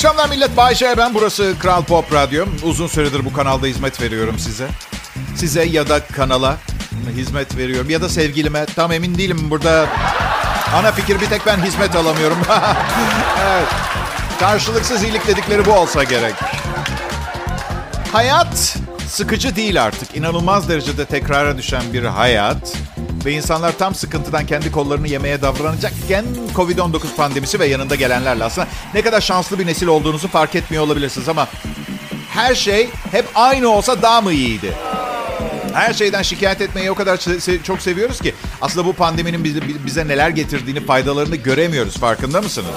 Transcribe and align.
akşamlar 0.00 0.28
millet. 0.28 0.56
Bayşe 0.56 0.94
ben. 0.96 1.14
Burası 1.14 1.54
Kral 1.58 1.82
Pop 1.82 2.12
Radyo. 2.12 2.46
Uzun 2.62 2.86
süredir 2.86 3.24
bu 3.24 3.32
kanalda 3.32 3.66
hizmet 3.66 4.00
veriyorum 4.00 4.38
size. 4.38 4.68
Size 5.36 5.64
ya 5.64 5.88
da 5.88 6.06
kanala 6.06 6.56
hizmet 7.16 7.56
veriyorum. 7.56 7.90
Ya 7.90 8.02
da 8.02 8.08
sevgilime. 8.08 8.66
Tam 8.66 8.92
emin 8.92 9.18
değilim 9.18 9.50
burada. 9.50 9.86
Ana 10.74 10.92
fikir 10.92 11.20
bir 11.20 11.26
tek 11.26 11.46
ben 11.46 11.56
hizmet 11.62 11.96
alamıyorum. 11.96 12.38
evet. 13.42 13.68
Karşılıksız 14.40 15.02
iyilik 15.02 15.26
dedikleri 15.26 15.66
bu 15.66 15.72
olsa 15.72 16.04
gerek. 16.04 16.34
Hayat 18.12 18.76
sıkıcı 19.10 19.56
değil 19.56 19.82
artık. 19.82 20.16
İnanılmaz 20.16 20.68
derecede 20.68 21.04
tekrara 21.04 21.58
düşen 21.58 21.82
bir 21.92 22.04
hayat. 22.04 22.76
Ve 23.24 23.32
insanlar 23.32 23.78
tam 23.78 23.94
sıkıntıdan 23.94 24.46
kendi 24.46 24.72
kollarını 24.72 25.08
yemeye 25.08 25.42
davranacakken 25.42 26.24
Covid-19 26.54 26.98
pandemisi 27.16 27.60
ve 27.60 27.66
yanında 27.66 27.94
gelenlerle 27.94 28.44
aslında 28.44 28.68
ne 28.94 29.02
kadar 29.02 29.20
şanslı 29.20 29.58
bir 29.58 29.66
nesil 29.66 29.86
olduğunuzu 29.86 30.28
fark 30.28 30.54
etmiyor 30.54 30.84
olabilirsiniz 30.84 31.28
ama 31.28 31.48
her 32.28 32.54
şey 32.54 32.88
hep 33.10 33.24
aynı 33.34 33.68
olsa 33.68 34.02
daha 34.02 34.20
mı 34.20 34.32
iyiydi? 34.32 34.72
Her 35.74 35.92
şeyden 35.92 36.22
şikayet 36.22 36.60
etmeyi 36.60 36.90
o 36.90 36.94
kadar 36.94 37.20
çok 37.64 37.82
seviyoruz 37.82 38.20
ki 38.20 38.34
aslında 38.60 38.86
bu 38.86 38.92
pandeminin 38.92 39.44
bize, 39.44 39.60
bize 39.86 40.08
neler 40.08 40.30
getirdiğini, 40.30 40.86
faydalarını 40.86 41.36
göremiyoruz. 41.36 41.98
Farkında 41.98 42.42
mısınız? 42.42 42.74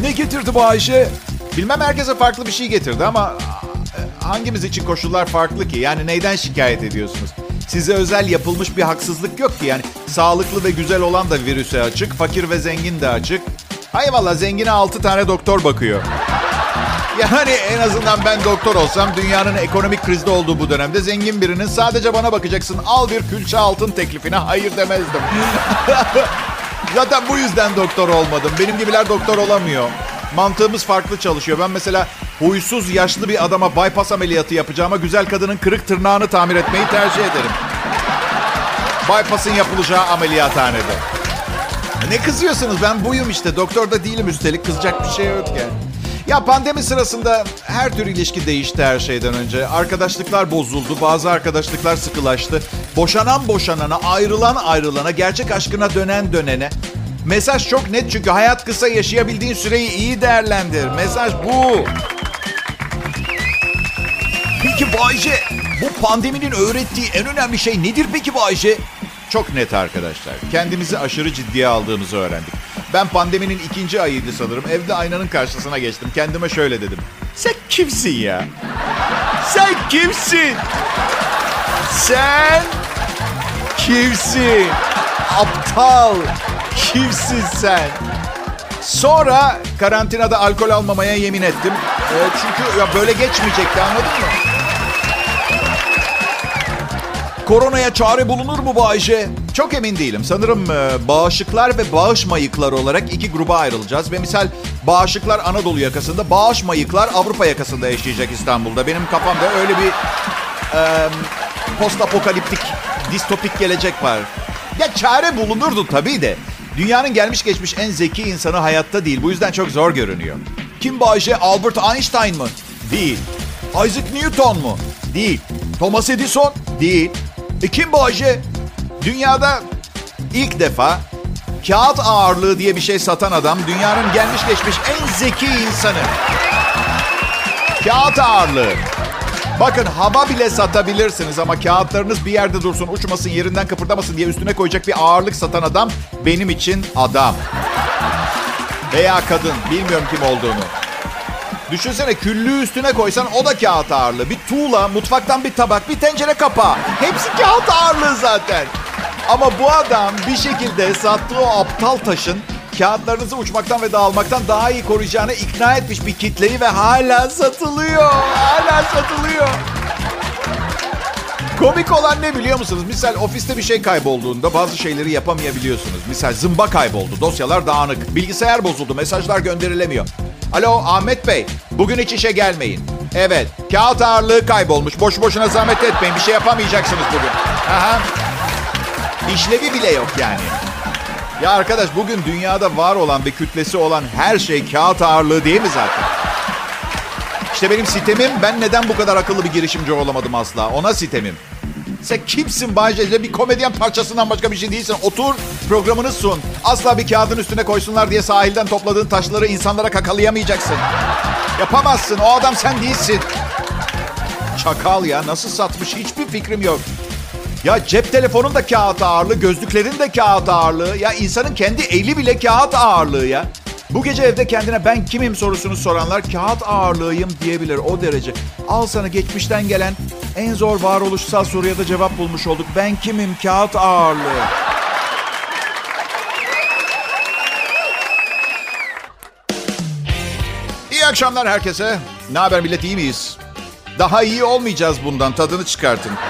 Ne 0.00 0.12
getirdi 0.12 0.54
bu 0.54 0.64
Ayşe? 0.64 1.08
Bilmem 1.56 1.80
herkese 1.80 2.14
farklı 2.14 2.46
bir 2.46 2.52
şey 2.52 2.66
getirdi 2.66 3.04
ama 3.04 3.38
hangimiz 4.28 4.64
için 4.64 4.84
koşullar 4.84 5.26
farklı 5.26 5.68
ki? 5.68 5.78
Yani 5.78 6.06
neyden 6.06 6.36
şikayet 6.36 6.82
ediyorsunuz? 6.82 7.30
Size 7.68 7.92
özel 7.92 8.28
yapılmış 8.28 8.76
bir 8.76 8.82
haksızlık 8.82 9.40
yok 9.40 9.60
ki. 9.60 9.66
Yani 9.66 9.82
sağlıklı 10.06 10.64
ve 10.64 10.70
güzel 10.70 11.00
olan 11.00 11.30
da 11.30 11.34
virüse 11.34 11.82
açık, 11.82 12.14
fakir 12.14 12.50
ve 12.50 12.58
zengin 12.58 13.00
de 13.00 13.08
açık. 13.08 13.42
Hay 13.92 14.12
valla 14.12 14.34
zengine 14.34 14.70
6 14.70 15.02
tane 15.02 15.28
doktor 15.28 15.64
bakıyor. 15.64 16.02
Yani 17.20 17.50
en 17.50 17.78
azından 17.78 18.20
ben 18.24 18.44
doktor 18.44 18.74
olsam 18.74 19.10
dünyanın 19.16 19.56
ekonomik 19.56 20.02
krizde 20.02 20.30
olduğu 20.30 20.58
bu 20.58 20.70
dönemde 20.70 21.00
zengin 21.00 21.40
birinin 21.40 21.66
sadece 21.66 22.14
bana 22.14 22.32
bakacaksın 22.32 22.80
al 22.86 23.10
bir 23.10 23.18
külçe 23.28 23.58
altın 23.58 23.90
teklifine 23.90 24.36
hayır 24.36 24.76
demezdim. 24.76 25.20
Zaten 26.94 27.22
bu 27.28 27.38
yüzden 27.38 27.76
doktor 27.76 28.08
olmadım. 28.08 28.50
Benim 28.58 28.78
gibiler 28.78 29.08
doktor 29.08 29.38
olamıyor. 29.38 29.88
Mantığımız 30.36 30.84
farklı 30.84 31.16
çalışıyor. 31.16 31.58
Ben 31.58 31.70
mesela 31.70 32.08
huysuz 32.38 32.90
yaşlı 32.90 33.28
bir 33.28 33.44
adama 33.44 33.76
bypass 33.76 34.12
ameliyatı 34.12 34.54
yapacağıma 34.54 34.96
güzel 34.96 35.26
kadının 35.26 35.56
kırık 35.56 35.86
tırnağını 35.86 36.28
tamir 36.28 36.56
etmeyi 36.56 36.86
tercih 36.86 37.20
ederim. 37.20 37.50
Bypass'ın 39.08 39.54
yapılacağı 39.54 40.06
ameliyathanede. 40.06 40.94
Ne 42.10 42.16
kızıyorsunuz? 42.16 42.76
Ben 42.82 43.04
buyum 43.04 43.30
işte. 43.30 43.56
Doktor 43.56 43.90
da 43.90 44.04
değilim 44.04 44.28
üstelik. 44.28 44.64
Kızacak 44.66 45.04
bir 45.04 45.08
şey 45.08 45.26
yok 45.26 45.48
yani. 45.48 45.72
Ya 46.26 46.44
pandemi 46.44 46.82
sırasında 46.82 47.44
her 47.62 47.96
tür 47.96 48.06
ilişki 48.06 48.46
değişti 48.46 48.84
her 48.84 48.98
şeyden 48.98 49.34
önce. 49.34 49.68
Arkadaşlıklar 49.68 50.50
bozuldu, 50.50 50.96
bazı 51.00 51.30
arkadaşlıklar 51.30 51.96
sıkılaştı. 51.96 52.62
Boşanan 52.96 53.48
boşanana, 53.48 53.96
ayrılan 53.96 54.56
ayrılana, 54.56 55.10
gerçek 55.10 55.50
aşkına 55.50 55.94
dönen 55.94 56.32
dönene. 56.32 56.70
Mesaj 57.26 57.68
çok 57.68 57.90
net 57.90 58.10
çünkü 58.10 58.30
hayat 58.30 58.64
kısa 58.64 58.88
yaşayabildiğin 58.88 59.54
süreyi 59.54 59.90
iyi 59.90 60.20
değerlendir. 60.20 60.88
Mesaj 60.88 61.32
bu. 61.44 61.84
Peki 64.62 64.86
Bayce, 64.98 65.40
bu 65.82 66.00
pandeminin 66.02 66.52
öğrettiği 66.52 67.06
en 67.14 67.26
önemli 67.26 67.58
şey 67.58 67.82
nedir 67.82 68.06
peki 68.12 68.34
Bayce? 68.34 68.78
Çok 69.30 69.54
net 69.54 69.74
arkadaşlar. 69.74 70.34
Kendimizi 70.52 70.98
aşırı 70.98 71.32
ciddiye 71.32 71.66
aldığımızı 71.66 72.16
öğrendik. 72.16 72.54
Ben 72.94 73.08
pandeminin 73.08 73.58
ikinci 73.70 74.02
ayıydı 74.02 74.32
sanırım. 74.32 74.64
Evde 74.70 74.94
aynanın 74.94 75.28
karşısına 75.28 75.78
geçtim. 75.78 76.08
Kendime 76.14 76.48
şöyle 76.48 76.80
dedim. 76.80 76.98
Sen 77.34 77.52
kimsin 77.68 78.14
ya? 78.14 78.44
Sen 79.46 79.74
kimsin? 79.90 80.54
Sen 81.92 82.62
kimsin? 83.76 84.66
Aptal. 85.38 86.14
Kimsin 86.76 87.42
sen? 87.54 87.88
Sonra 88.82 89.58
karantinada 89.78 90.38
alkol 90.40 90.70
almamaya 90.70 91.14
yemin 91.14 91.42
ettim. 91.42 91.72
E, 91.98 92.16
çünkü 92.42 92.78
ya 92.78 92.86
böyle 92.94 93.12
geçmeyecekti 93.12 93.82
anladın 93.82 94.04
mı? 94.04 94.57
Koronaya 97.48 97.94
çare 97.94 98.28
bulunur 98.28 98.58
mu 98.58 98.76
Bayşe? 98.76 99.28
Çok 99.54 99.74
emin 99.74 99.96
değilim. 99.96 100.24
Sanırım 100.24 100.70
e, 100.70 101.08
bağışıklar 101.08 101.78
ve 101.78 101.92
bağış 101.92 102.26
mayıklar 102.26 102.72
olarak 102.72 103.12
iki 103.14 103.30
gruba 103.30 103.58
ayrılacağız. 103.58 104.12
Ve 104.12 104.18
misal 104.18 104.48
bağışıklar 104.86 105.40
Anadolu 105.44 105.80
yakasında, 105.80 106.30
bağış 106.30 106.64
mayıklar 106.64 107.10
Avrupa 107.14 107.46
yakasında 107.46 107.90
yaşayacak 107.90 108.32
İstanbul'da. 108.32 108.86
Benim 108.86 109.06
kafamda 109.10 109.52
öyle 109.52 109.68
bir 109.68 109.88
e, 110.78 111.08
post 111.78 112.00
apokaliptik, 112.00 112.58
distopik 113.12 113.58
gelecek 113.58 114.02
var. 114.02 114.18
Ya 114.80 114.94
çare 114.94 115.36
bulunurdu 115.36 115.86
tabii 115.86 116.22
de. 116.22 116.36
Dünyanın 116.76 117.14
gelmiş 117.14 117.42
geçmiş 117.42 117.74
en 117.78 117.90
zeki 117.90 118.22
insanı 118.22 118.56
hayatta 118.56 119.04
değil. 119.04 119.22
Bu 119.22 119.30
yüzden 119.30 119.52
çok 119.52 119.70
zor 119.70 119.94
görünüyor. 119.94 120.36
Kim 120.80 121.00
Bayşe? 121.00 121.36
Albert 121.36 121.78
Einstein 121.94 122.36
mı? 122.36 122.48
Değil. 122.90 123.18
Isaac 123.74 124.12
Newton 124.14 124.58
mu? 124.58 124.78
Değil. 125.14 125.40
Thomas 125.78 126.10
Edison? 126.10 126.52
Değil. 126.80 127.10
E 127.62 127.68
kim 127.68 127.92
bu 127.92 128.02
Ayşe? 128.02 128.40
Dünyada 129.04 129.60
ilk 130.34 130.60
defa 130.60 131.00
kağıt 131.66 132.00
ağırlığı 132.00 132.58
diye 132.58 132.76
bir 132.76 132.80
şey 132.80 132.98
satan 132.98 133.32
adam 133.32 133.58
dünyanın 133.66 134.12
gelmiş 134.12 134.46
geçmiş 134.48 134.76
en 134.88 135.06
zeki 135.06 135.46
insanı. 135.46 136.02
Kağıt 137.84 138.18
ağırlığı. 138.18 138.72
Bakın 139.60 139.86
hava 139.86 140.28
bile 140.28 140.50
satabilirsiniz 140.50 141.38
ama 141.38 141.60
kağıtlarınız 141.60 142.26
bir 142.26 142.32
yerde 142.32 142.62
dursun, 142.62 142.88
uçmasın, 142.88 143.30
yerinden 143.30 143.66
kıpırdamasın 143.66 144.16
diye 144.16 144.26
üstüne 144.26 144.54
koyacak 144.54 144.86
bir 144.86 144.94
ağırlık 144.98 145.34
satan 145.34 145.62
adam 145.62 145.90
benim 146.26 146.50
için 146.50 146.86
adam. 146.96 147.34
Veya 148.94 149.20
kadın, 149.28 149.52
bilmiyorum 149.70 150.06
kim 150.10 150.22
olduğunu. 150.22 150.77
Düşünsene 151.70 152.14
küllüğü 152.14 152.62
üstüne 152.62 152.92
koysan 152.92 153.26
o 153.32 153.44
da 153.44 153.58
kağıt 153.58 153.92
ağırlığı. 153.92 154.30
Bir 154.30 154.38
tuğla, 154.48 154.88
mutfaktan 154.88 155.44
bir 155.44 155.54
tabak, 155.54 155.88
bir 155.88 156.00
tencere 156.00 156.34
kapağı. 156.34 156.74
Hepsi 157.00 157.28
kağıt 157.28 157.68
ağırlığı 157.68 158.16
zaten. 158.16 158.66
Ama 159.28 159.50
bu 159.58 159.70
adam 159.70 160.14
bir 160.26 160.36
şekilde 160.36 160.94
sattığı 160.94 161.40
o 161.40 161.60
aptal 161.60 161.96
taşın 161.96 162.38
kağıtlarınızı 162.78 163.36
uçmaktan 163.36 163.82
ve 163.82 163.92
dağılmaktan 163.92 164.42
daha 164.48 164.70
iyi 164.70 164.84
koruyacağını 164.84 165.32
ikna 165.32 165.74
etmiş 165.74 166.06
bir 166.06 166.14
kitleyi 166.14 166.60
ve 166.60 166.66
hala 166.66 167.30
satılıyor. 167.30 168.12
Hala 168.12 168.82
satılıyor. 168.82 169.48
Komik 171.58 171.92
olan 171.92 172.22
ne 172.22 172.36
biliyor 172.36 172.58
musunuz? 172.58 172.84
Misal 172.86 173.14
ofiste 173.14 173.56
bir 173.56 173.62
şey 173.62 173.82
kaybolduğunda 173.82 174.54
bazı 174.54 174.76
şeyleri 174.76 175.10
yapamayabiliyorsunuz. 175.10 176.00
Misal 176.08 176.32
zımba 176.32 176.70
kayboldu, 176.70 177.20
dosyalar 177.20 177.66
dağınık, 177.66 178.14
bilgisayar 178.14 178.64
bozuldu, 178.64 178.94
mesajlar 178.94 179.38
gönderilemiyor. 179.38 180.06
Alo 180.52 180.82
Ahmet 180.86 181.26
Bey, 181.26 181.46
bugün 181.70 181.98
hiç 181.98 182.12
işe 182.12 182.32
gelmeyin. 182.32 182.80
Evet, 183.14 183.46
kağıt 183.72 184.02
ağırlığı 184.02 184.46
kaybolmuş. 184.46 185.00
Boş 185.00 185.20
boşuna 185.20 185.48
zahmet 185.48 185.84
etmeyin, 185.84 186.14
bir 186.14 186.20
şey 186.20 186.34
yapamayacaksınız 186.34 187.04
bugün. 187.08 187.30
Aha. 187.72 187.98
İşlevi 189.34 189.74
bile 189.74 189.90
yok 189.90 190.06
yani. 190.18 190.40
Ya 191.42 191.50
arkadaş 191.50 191.88
bugün 191.96 192.22
dünyada 192.26 192.76
var 192.76 192.96
olan 192.96 193.24
bir 193.24 193.30
kütlesi 193.30 193.76
olan 193.76 194.04
her 194.16 194.38
şey 194.38 194.70
kağıt 194.70 195.02
ağırlığı 195.02 195.44
değil 195.44 195.60
mi 195.60 195.68
zaten? 195.68 196.04
İşte 197.54 197.70
benim 197.70 197.86
sitemim 197.86 198.30
ben 198.42 198.60
neden 198.60 198.88
bu 198.88 198.96
kadar 198.96 199.16
akıllı 199.16 199.44
bir 199.44 199.52
girişimci 199.52 199.92
olamadım 199.92 200.34
asla. 200.34 200.68
Ona 200.68 200.94
sitemim. 200.94 201.36
Sen 202.02 202.18
kimsin 202.26 202.76
Bayce? 202.76 203.22
Bir 203.22 203.32
komedyen 203.32 203.72
parçasından 203.72 204.30
başka 204.30 204.50
bir 204.50 204.56
şey 204.56 204.70
değilsin. 204.70 204.96
Otur 205.02 205.34
programını 205.68 206.12
sun. 206.12 206.40
Asla 206.64 206.98
bir 206.98 207.06
kağıdın 207.06 207.36
üstüne 207.36 207.64
koysunlar 207.64 208.10
diye 208.10 208.22
sahilden 208.22 208.66
topladığın 208.66 209.06
taşları 209.06 209.46
insanlara 209.46 209.90
kakalayamayacaksın. 209.90 210.76
Yapamazsın. 211.60 212.18
O 212.18 212.26
adam 212.26 212.56
sen 212.56 212.82
değilsin. 212.82 213.20
Çakal 214.64 215.04
ya. 215.04 215.26
Nasıl 215.26 215.48
satmış 215.48 215.94
hiçbir 215.96 216.26
fikrim 216.26 216.62
yok. 216.62 216.80
Ya 217.64 217.86
cep 217.86 218.12
telefonun 218.12 218.54
da 218.54 218.66
kağıt 218.66 219.02
ağırlığı, 219.02 219.34
gözlüklerin 219.34 219.98
de 219.98 220.08
kağıt 220.08 220.48
ağırlığı. 220.48 220.96
Ya 220.96 221.12
insanın 221.12 221.54
kendi 221.54 221.82
eli 221.82 222.16
bile 222.16 222.38
kağıt 222.38 222.74
ağırlığı 222.74 223.26
ya. 223.26 223.44
Bu 223.90 224.04
gece 224.04 224.22
evde 224.22 224.46
kendine 224.46 224.84
ben 224.84 225.04
kimim 225.06 225.36
sorusunu 225.36 225.76
soranlar 225.76 226.22
kağıt 226.32 226.62
ağırlığıyım 226.66 227.30
diyebilir 227.44 227.78
o 227.78 228.00
derece. 228.00 228.32
Al 228.68 228.86
sana 228.86 229.08
geçmişten 229.08 229.68
gelen 229.68 229.94
en 230.38 230.54
zor 230.54 230.80
varoluşsal 230.80 231.44
soruya 231.44 231.78
da 231.78 231.84
cevap 231.84 232.18
bulmuş 232.18 232.46
olduk. 232.46 232.66
Ben 232.76 232.96
kimim 232.96 233.36
kağıt 233.42 233.76
ağırlığı. 233.76 234.44
İyi 240.90 241.06
akşamlar 241.06 241.48
herkese. 241.48 241.98
Ne 242.32 242.38
haber 242.38 242.60
millet 242.60 242.84
iyi 242.84 242.96
miyiz? 242.96 243.38
Daha 243.98 244.22
iyi 244.22 244.44
olmayacağız 244.44 245.04
bundan 245.04 245.32
tadını 245.32 245.64
çıkartın. 245.64 246.12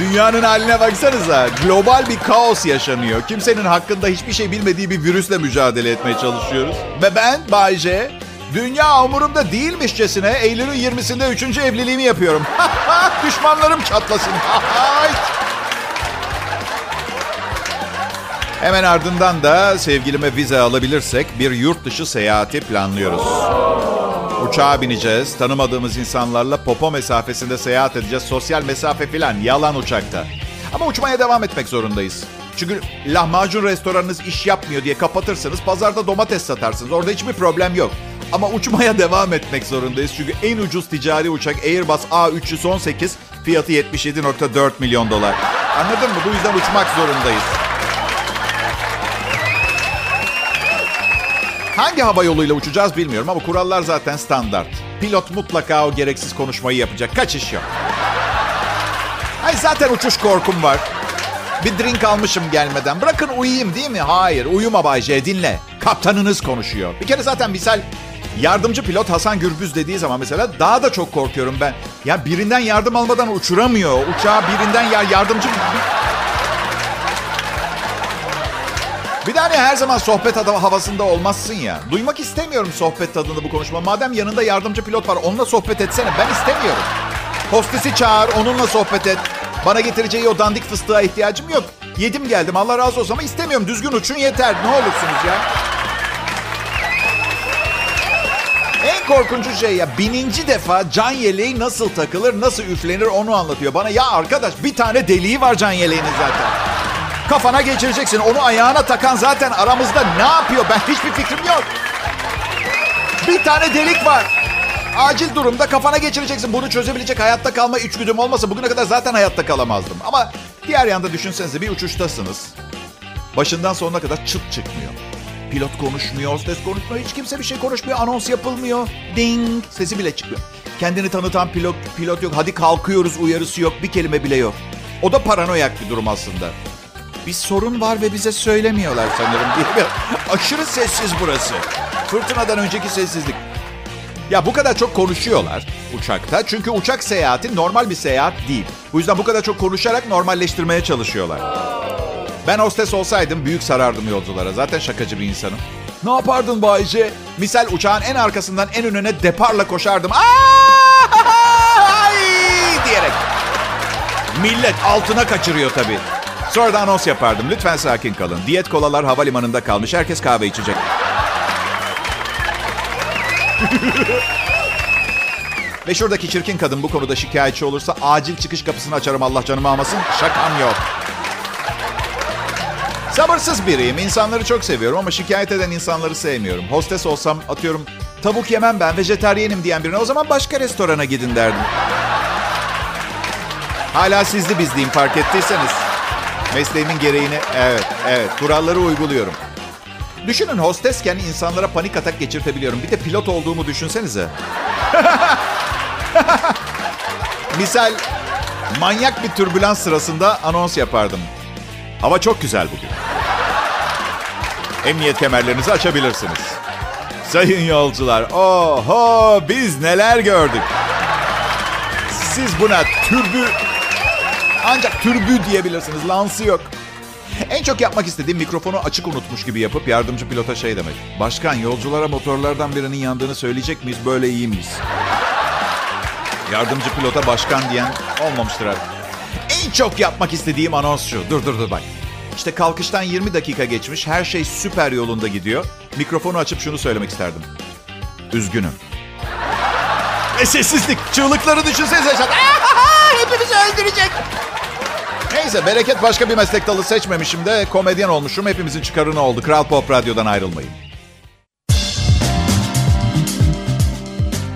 Dünyanın 0.00 0.42
haline 0.42 0.80
baksanıza. 0.80 1.48
Global 1.64 2.08
bir 2.08 2.18
kaos 2.18 2.66
yaşanıyor. 2.66 3.22
Kimsenin 3.28 3.64
hakkında 3.64 4.06
hiçbir 4.06 4.32
şey 4.32 4.50
bilmediği 4.50 4.90
bir 4.90 5.04
virüsle 5.04 5.38
mücadele 5.38 5.90
etmeye 5.90 6.18
çalışıyoruz. 6.18 6.76
Ve 7.02 7.14
ben 7.14 7.40
Bay 7.50 7.76
J, 7.76 8.10
dünya 8.54 9.04
umurumda 9.04 9.52
değilmişçesine 9.52 10.38
Eylül'ün 10.42 10.72
20'sinde 10.72 11.30
3. 11.30 11.58
evliliğimi 11.58 12.02
yapıyorum. 12.02 12.42
Düşmanlarım 13.26 13.82
çatlasın. 13.82 14.32
Hemen 18.60 18.84
ardından 18.84 19.42
da 19.42 19.78
sevgilime 19.78 20.36
vize 20.36 20.58
alabilirsek 20.58 21.26
bir 21.38 21.50
yurt 21.50 21.84
dışı 21.84 22.06
seyahati 22.06 22.60
planlıyoruz. 22.60 23.22
Uçağa 24.48 24.80
bineceğiz. 24.80 25.36
Tanımadığımız 25.36 25.96
insanlarla 25.96 26.64
popo 26.64 26.90
mesafesinde 26.90 27.58
seyahat 27.58 27.96
edeceğiz. 27.96 28.24
Sosyal 28.24 28.64
mesafe 28.64 29.06
filan 29.06 29.34
yalan 29.34 29.76
uçakta. 29.76 30.24
Ama 30.74 30.86
uçmaya 30.86 31.18
devam 31.18 31.44
etmek 31.44 31.68
zorundayız. 31.68 32.24
Çünkü 32.56 32.80
lahmacun 33.06 33.62
restoranınız 33.64 34.20
iş 34.20 34.46
yapmıyor 34.46 34.84
diye 34.84 34.98
kapatırsanız 34.98 35.62
pazarda 35.62 36.06
domates 36.06 36.42
satarsınız. 36.42 36.92
Orada 36.92 37.10
hiçbir 37.10 37.32
problem 37.32 37.74
yok. 37.74 37.90
Ama 38.32 38.48
uçmaya 38.48 38.98
devam 38.98 39.32
etmek 39.32 39.66
zorundayız. 39.66 40.12
Çünkü 40.16 40.34
en 40.42 40.58
ucuz 40.58 40.88
ticari 40.88 41.30
uçak 41.30 41.56
Airbus 41.64 42.00
A318 42.10 43.10
fiyatı 43.44 43.72
77.4 43.72 44.70
milyon 44.78 45.10
dolar. 45.10 45.34
Anladın 45.78 46.10
mı? 46.10 46.16
Bu 46.24 46.28
yüzden 46.28 46.54
uçmak 46.54 46.86
zorundayız. 46.96 47.42
Hangi 51.76 52.02
hava 52.02 52.24
yoluyla 52.24 52.54
uçacağız 52.54 52.96
bilmiyorum 52.96 53.28
ama 53.28 53.40
kurallar 53.40 53.82
zaten 53.82 54.16
standart. 54.16 54.68
Pilot 55.00 55.30
mutlaka 55.30 55.86
o 55.86 55.94
gereksiz 55.94 56.34
konuşmayı 56.34 56.78
yapacak. 56.78 57.16
Kaçış 57.16 57.52
yok. 57.52 57.62
Ay 59.44 59.56
zaten 59.56 59.92
uçuş 59.92 60.16
korkum 60.16 60.62
var. 60.62 60.78
Bir 61.64 61.78
drink 61.78 62.04
almışım 62.04 62.42
gelmeden. 62.52 63.00
Bırakın 63.00 63.28
uyuyayım 63.28 63.74
değil 63.74 63.90
mi? 63.90 64.00
Hayır 64.00 64.46
uyuma 64.46 64.84
Bay 64.84 65.00
J 65.02 65.24
dinle. 65.24 65.58
Kaptanınız 65.80 66.40
konuşuyor. 66.40 66.94
Bir 67.00 67.06
kere 67.06 67.22
zaten 67.22 67.50
misal 67.50 67.80
yardımcı 68.40 68.82
pilot 68.82 69.10
Hasan 69.10 69.38
Gürbüz 69.38 69.74
dediği 69.74 69.98
zaman 69.98 70.20
mesela 70.20 70.58
daha 70.58 70.82
da 70.82 70.92
çok 70.92 71.12
korkuyorum 71.12 71.56
ben. 71.60 71.74
Ya 72.04 72.24
birinden 72.24 72.58
yardım 72.58 72.96
almadan 72.96 73.34
uçuramıyor. 73.34 73.98
Uçağı 74.06 74.42
birinden 74.42 74.82
ya 74.82 75.02
yardımcı... 75.02 75.48
Bir 79.26 79.34
hani 79.34 79.56
her 79.56 79.76
zaman 79.76 79.98
sohbet 79.98 80.36
havasında 80.36 81.02
olmazsın 81.02 81.54
ya. 81.54 81.80
Duymak 81.90 82.20
istemiyorum 82.20 82.72
sohbet 82.76 83.14
tadında 83.14 83.44
bu 83.44 83.50
konuşma. 83.50 83.80
Madem 83.80 84.12
yanında 84.12 84.42
yardımcı 84.42 84.82
pilot 84.82 85.08
var 85.08 85.18
onunla 85.22 85.44
sohbet 85.44 85.80
etsene. 85.80 86.10
Ben 86.18 86.32
istemiyorum. 86.32 86.82
Hostesi 87.50 87.94
çağır 87.94 88.30
onunla 88.40 88.66
sohbet 88.66 89.06
et. 89.06 89.18
Bana 89.66 89.80
getireceği 89.80 90.28
o 90.28 90.38
dandik 90.38 90.64
fıstığa 90.64 91.02
ihtiyacım 91.02 91.48
yok. 91.48 91.64
Yedim 91.98 92.28
geldim 92.28 92.56
Allah 92.56 92.78
razı 92.78 93.00
olsun 93.00 93.12
ama 93.12 93.22
istemiyorum. 93.22 93.66
Düzgün 93.66 93.92
uçun 93.92 94.16
yeter. 94.16 94.54
Ne 94.64 94.68
olursunuz 94.68 95.24
ya. 95.26 95.34
En 99.10 99.16
korkuncu 99.16 99.56
şey 99.56 99.76
ya 99.76 99.88
bininci 99.98 100.46
defa 100.46 100.90
can 100.90 101.10
yeleği 101.10 101.58
nasıl 101.58 101.88
takılır, 101.88 102.40
nasıl 102.40 102.62
üflenir 102.62 103.06
onu 103.06 103.34
anlatıyor. 103.34 103.74
Bana 103.74 103.88
ya 103.88 104.10
arkadaş 104.10 104.54
bir 104.64 104.76
tane 104.76 105.08
deliği 105.08 105.40
var 105.40 105.54
can 105.54 105.72
yeleğinin 105.72 106.10
zaten. 106.18 106.50
Kafana 107.28 107.60
geçireceksin. 107.60 108.18
Onu 108.18 108.42
ayağına 108.42 108.82
takan 108.82 109.16
zaten 109.16 109.50
aramızda 109.50 110.04
ne 110.16 110.22
yapıyor? 110.22 110.64
Ben 110.70 110.78
hiçbir 110.94 111.12
fikrim 111.12 111.46
yok. 111.46 111.62
Bir 113.28 113.44
tane 113.44 113.74
delik 113.74 114.06
var. 114.06 114.24
Acil 114.98 115.34
durumda 115.34 115.66
kafana 115.66 115.98
geçireceksin. 115.98 116.52
Bunu 116.52 116.70
çözebilecek 116.70 117.20
hayatta 117.20 117.54
kalma 117.54 117.78
içgüdüm 117.78 118.18
olmasa 118.18 118.50
bugüne 118.50 118.68
kadar 118.68 118.84
zaten 118.84 119.12
hayatta 119.12 119.46
kalamazdım. 119.46 119.96
Ama 120.06 120.32
diğer 120.66 120.86
yanda 120.86 121.12
düşünsenize 121.12 121.60
bir 121.60 121.70
uçuştasınız. 121.70 122.48
Başından 123.36 123.72
sonuna 123.72 124.00
kadar 124.00 124.26
çıt 124.26 124.52
çıkmıyor. 124.52 125.09
Pilot 125.50 125.78
konuşmuyor, 125.78 126.32
hostes 126.32 126.64
konuşmuyor, 126.64 127.04
hiç 127.04 127.12
kimse 127.14 127.38
bir 127.38 127.44
şey 127.44 127.58
konuşmuyor, 127.58 127.98
anons 127.98 128.28
yapılmıyor. 128.28 128.88
Ding, 129.16 129.64
sesi 129.70 129.98
bile 129.98 130.16
çıkmıyor. 130.16 130.40
Kendini 130.80 131.08
tanıtan 131.08 131.52
pilot, 131.52 131.74
pilot 131.96 132.22
yok, 132.22 132.32
hadi 132.36 132.54
kalkıyoruz 132.54 133.16
uyarısı 133.20 133.60
yok, 133.60 133.72
bir 133.82 133.88
kelime 133.88 134.24
bile 134.24 134.36
yok. 134.36 134.54
O 135.02 135.12
da 135.12 135.22
paranoyak 135.22 135.80
bir 135.84 135.90
durum 135.90 136.08
aslında. 136.08 136.50
Bir 137.26 137.32
sorun 137.32 137.80
var 137.80 138.02
ve 138.02 138.12
bize 138.12 138.32
söylemiyorlar 138.32 139.08
sanırım. 139.18 139.66
Aşırı 140.30 140.66
sessiz 140.66 141.12
burası. 141.20 141.54
Fırtınadan 142.06 142.58
önceki 142.58 142.88
sessizlik. 142.88 143.34
Ya 144.30 144.46
bu 144.46 144.52
kadar 144.52 144.76
çok 144.76 144.94
konuşuyorlar 144.94 145.66
uçakta. 145.98 146.46
Çünkü 146.46 146.70
uçak 146.70 147.04
seyahati 147.04 147.56
normal 147.56 147.90
bir 147.90 147.94
seyahat 147.94 148.34
değil. 148.48 148.64
Bu 148.92 148.98
yüzden 148.98 149.18
bu 149.18 149.24
kadar 149.24 149.42
çok 149.42 149.58
konuşarak 149.58 150.08
normalleştirmeye 150.08 150.84
çalışıyorlar. 150.84 151.40
Ben 152.46 152.58
hostes 152.58 152.94
olsaydım 152.94 153.44
büyük 153.44 153.62
sarardım 153.62 154.08
yolculara. 154.08 154.52
Zaten 154.52 154.78
şakacı 154.78 155.20
bir 155.20 155.24
insanım. 155.28 155.58
Ne 156.04 156.10
yapardın 156.10 156.62
Bayce? 156.62 157.10
Misal 157.38 157.66
uçağın 157.72 158.02
en 158.02 158.14
arkasından 158.14 158.68
en 158.74 158.84
önüne 158.84 159.22
deparla 159.22 159.66
koşardım. 159.66 160.12
Ay! 160.14 160.24
diyerek. 162.84 163.12
Millet 164.42 164.74
altına 164.84 165.26
kaçırıyor 165.26 165.70
tabii. 165.70 165.98
Sonra 166.50 166.72
da 166.72 166.80
anons 166.80 167.06
yapardım. 167.06 167.46
Lütfen 167.50 167.76
sakin 167.76 168.14
kalın. 168.14 168.40
Diyet 168.46 168.68
kolalar 168.68 169.04
havalimanında 169.04 169.60
kalmış. 169.60 169.94
Herkes 169.94 170.20
kahve 170.20 170.46
içecek. 170.46 170.76
Ve 175.88 175.94
şuradaki 175.94 176.28
çirkin 176.30 176.58
kadın 176.58 176.82
bu 176.82 176.88
konuda 176.88 177.16
şikayetçi 177.16 177.64
olursa 177.64 177.96
acil 178.02 178.36
çıkış 178.36 178.62
kapısını 178.64 178.94
açarım 178.94 179.22
Allah 179.22 179.44
canımı 179.44 179.68
almasın. 179.68 179.98
Şakam 180.20 180.60
yok. 180.60 180.74
Sabırsız 183.12 183.66
biriyim. 183.66 183.98
İnsanları 183.98 184.44
çok 184.44 184.64
seviyorum 184.64 184.98
ama 184.98 185.10
şikayet 185.10 185.52
eden 185.52 185.70
insanları 185.70 186.14
sevmiyorum. 186.14 186.64
Hostes 186.70 187.06
olsam 187.06 187.38
atıyorum 187.48 187.86
tavuk 188.22 188.50
yemem 188.50 188.80
ben 188.80 188.96
vejeteryenim 188.96 189.64
diyen 189.64 189.84
birine 189.84 189.96
o 189.96 190.04
zaman 190.04 190.28
başka 190.30 190.60
restorana 190.60 191.04
gidin 191.04 191.36
derdim. 191.36 191.60
Hala 193.94 194.24
sizli 194.24 194.58
bizliyim 194.58 194.88
fark 194.88 195.16
ettiyseniz. 195.16 195.70
Mesleğimin 196.54 196.98
gereğini 196.98 197.38
evet 197.56 197.84
evet 198.08 198.30
kuralları 198.38 198.78
uyguluyorum. 198.78 199.32
Düşünün 200.26 200.58
hostesken 200.58 201.16
insanlara 201.18 201.68
panik 201.68 201.96
atak 201.96 202.18
geçirtebiliyorum. 202.18 202.82
Bir 202.82 202.90
de 202.90 202.96
pilot 202.96 203.28
olduğumu 203.28 203.66
düşünsenize. 203.66 204.28
Misal 207.58 207.92
manyak 208.80 209.22
bir 209.22 209.28
türbülans 209.28 209.78
sırasında 209.78 210.42
anons 210.42 210.76
yapardım. 210.76 211.20
Hava 212.00 212.20
çok 212.20 212.42
güzel 212.42 212.68
bugün. 212.76 212.89
Emniyet 214.86 215.18
kemerlerinizi 215.18 215.72
açabilirsiniz. 215.72 216.38
Sayın 217.28 217.64
yolcular, 217.64 218.22
oho 218.30 219.40
biz 219.48 219.80
neler 219.80 220.18
gördük. 220.18 220.62
Siz 222.10 222.60
buna 222.60 222.82
türbü 223.08 223.46
ancak 224.64 225.02
türbü 225.02 225.38
diyebilirsiniz. 225.50 226.08
Lansı 226.08 226.44
yok. 226.44 226.60
En 227.50 227.62
çok 227.62 227.80
yapmak 227.80 228.06
istediğim 228.06 228.38
mikrofonu 228.38 228.78
açık 228.78 229.06
unutmuş 229.08 229.44
gibi 229.44 229.60
yapıp 229.60 229.88
yardımcı 229.88 230.28
pilota 230.28 230.54
şey 230.54 230.76
demek. 230.76 230.94
Başkan 231.20 231.54
yolculara 231.54 232.08
motorlardan 232.08 232.76
birinin 232.76 232.96
yandığını 232.96 233.34
söyleyecek 233.34 233.84
miyiz? 233.84 233.98
Böyle 234.06 234.28
iyi 234.28 234.48
miyiz? 234.48 234.70
Yardımcı 236.52 236.90
pilota 236.98 237.26
başkan 237.26 237.62
diyen 237.72 237.92
olmamıştır 238.22 238.66
artık. 238.66 238.82
En 239.66 239.70
çok 239.70 240.00
yapmak 240.00 240.32
istediğim 240.32 240.74
anons 240.74 241.06
şu. 241.06 241.30
Dur 241.30 241.46
dur 241.46 241.58
dur 241.58 241.70
bak. 241.70 241.82
İşte 242.40 242.54
kalkıştan 242.54 243.02
20 243.02 243.34
dakika 243.34 243.64
geçmiş. 243.64 244.06
Her 244.06 244.24
şey 244.24 244.44
süper 244.44 244.92
yolunda 244.92 245.28
gidiyor. 245.28 245.64
Mikrofonu 245.96 246.38
açıp 246.38 246.60
şunu 246.60 246.78
söylemek 246.78 247.10
isterdim. 247.10 247.42
Üzgünüm. 248.32 248.72
Ve 250.40 250.46
sessizlik. 250.46 250.98
Çığlıkları 251.12 251.66
düşünsenize. 251.66 252.14
Hepimizi 253.18 253.54
öldürecek. 253.54 254.10
Neyse 255.34 255.66
bereket 255.66 256.02
başka 256.02 256.28
bir 256.28 256.34
meslek 256.34 256.66
dalı 256.66 256.82
seçmemişim 256.82 257.44
de 257.44 257.66
komedyen 257.70 258.08
olmuşum. 258.08 258.46
Hepimizin 258.46 258.82
çıkarını 258.82 259.20
oldu. 259.20 259.42
Kral 259.42 259.64
Pop 259.64 259.90
Radyo'dan 259.90 260.26
ayrılmayın. 260.26 260.70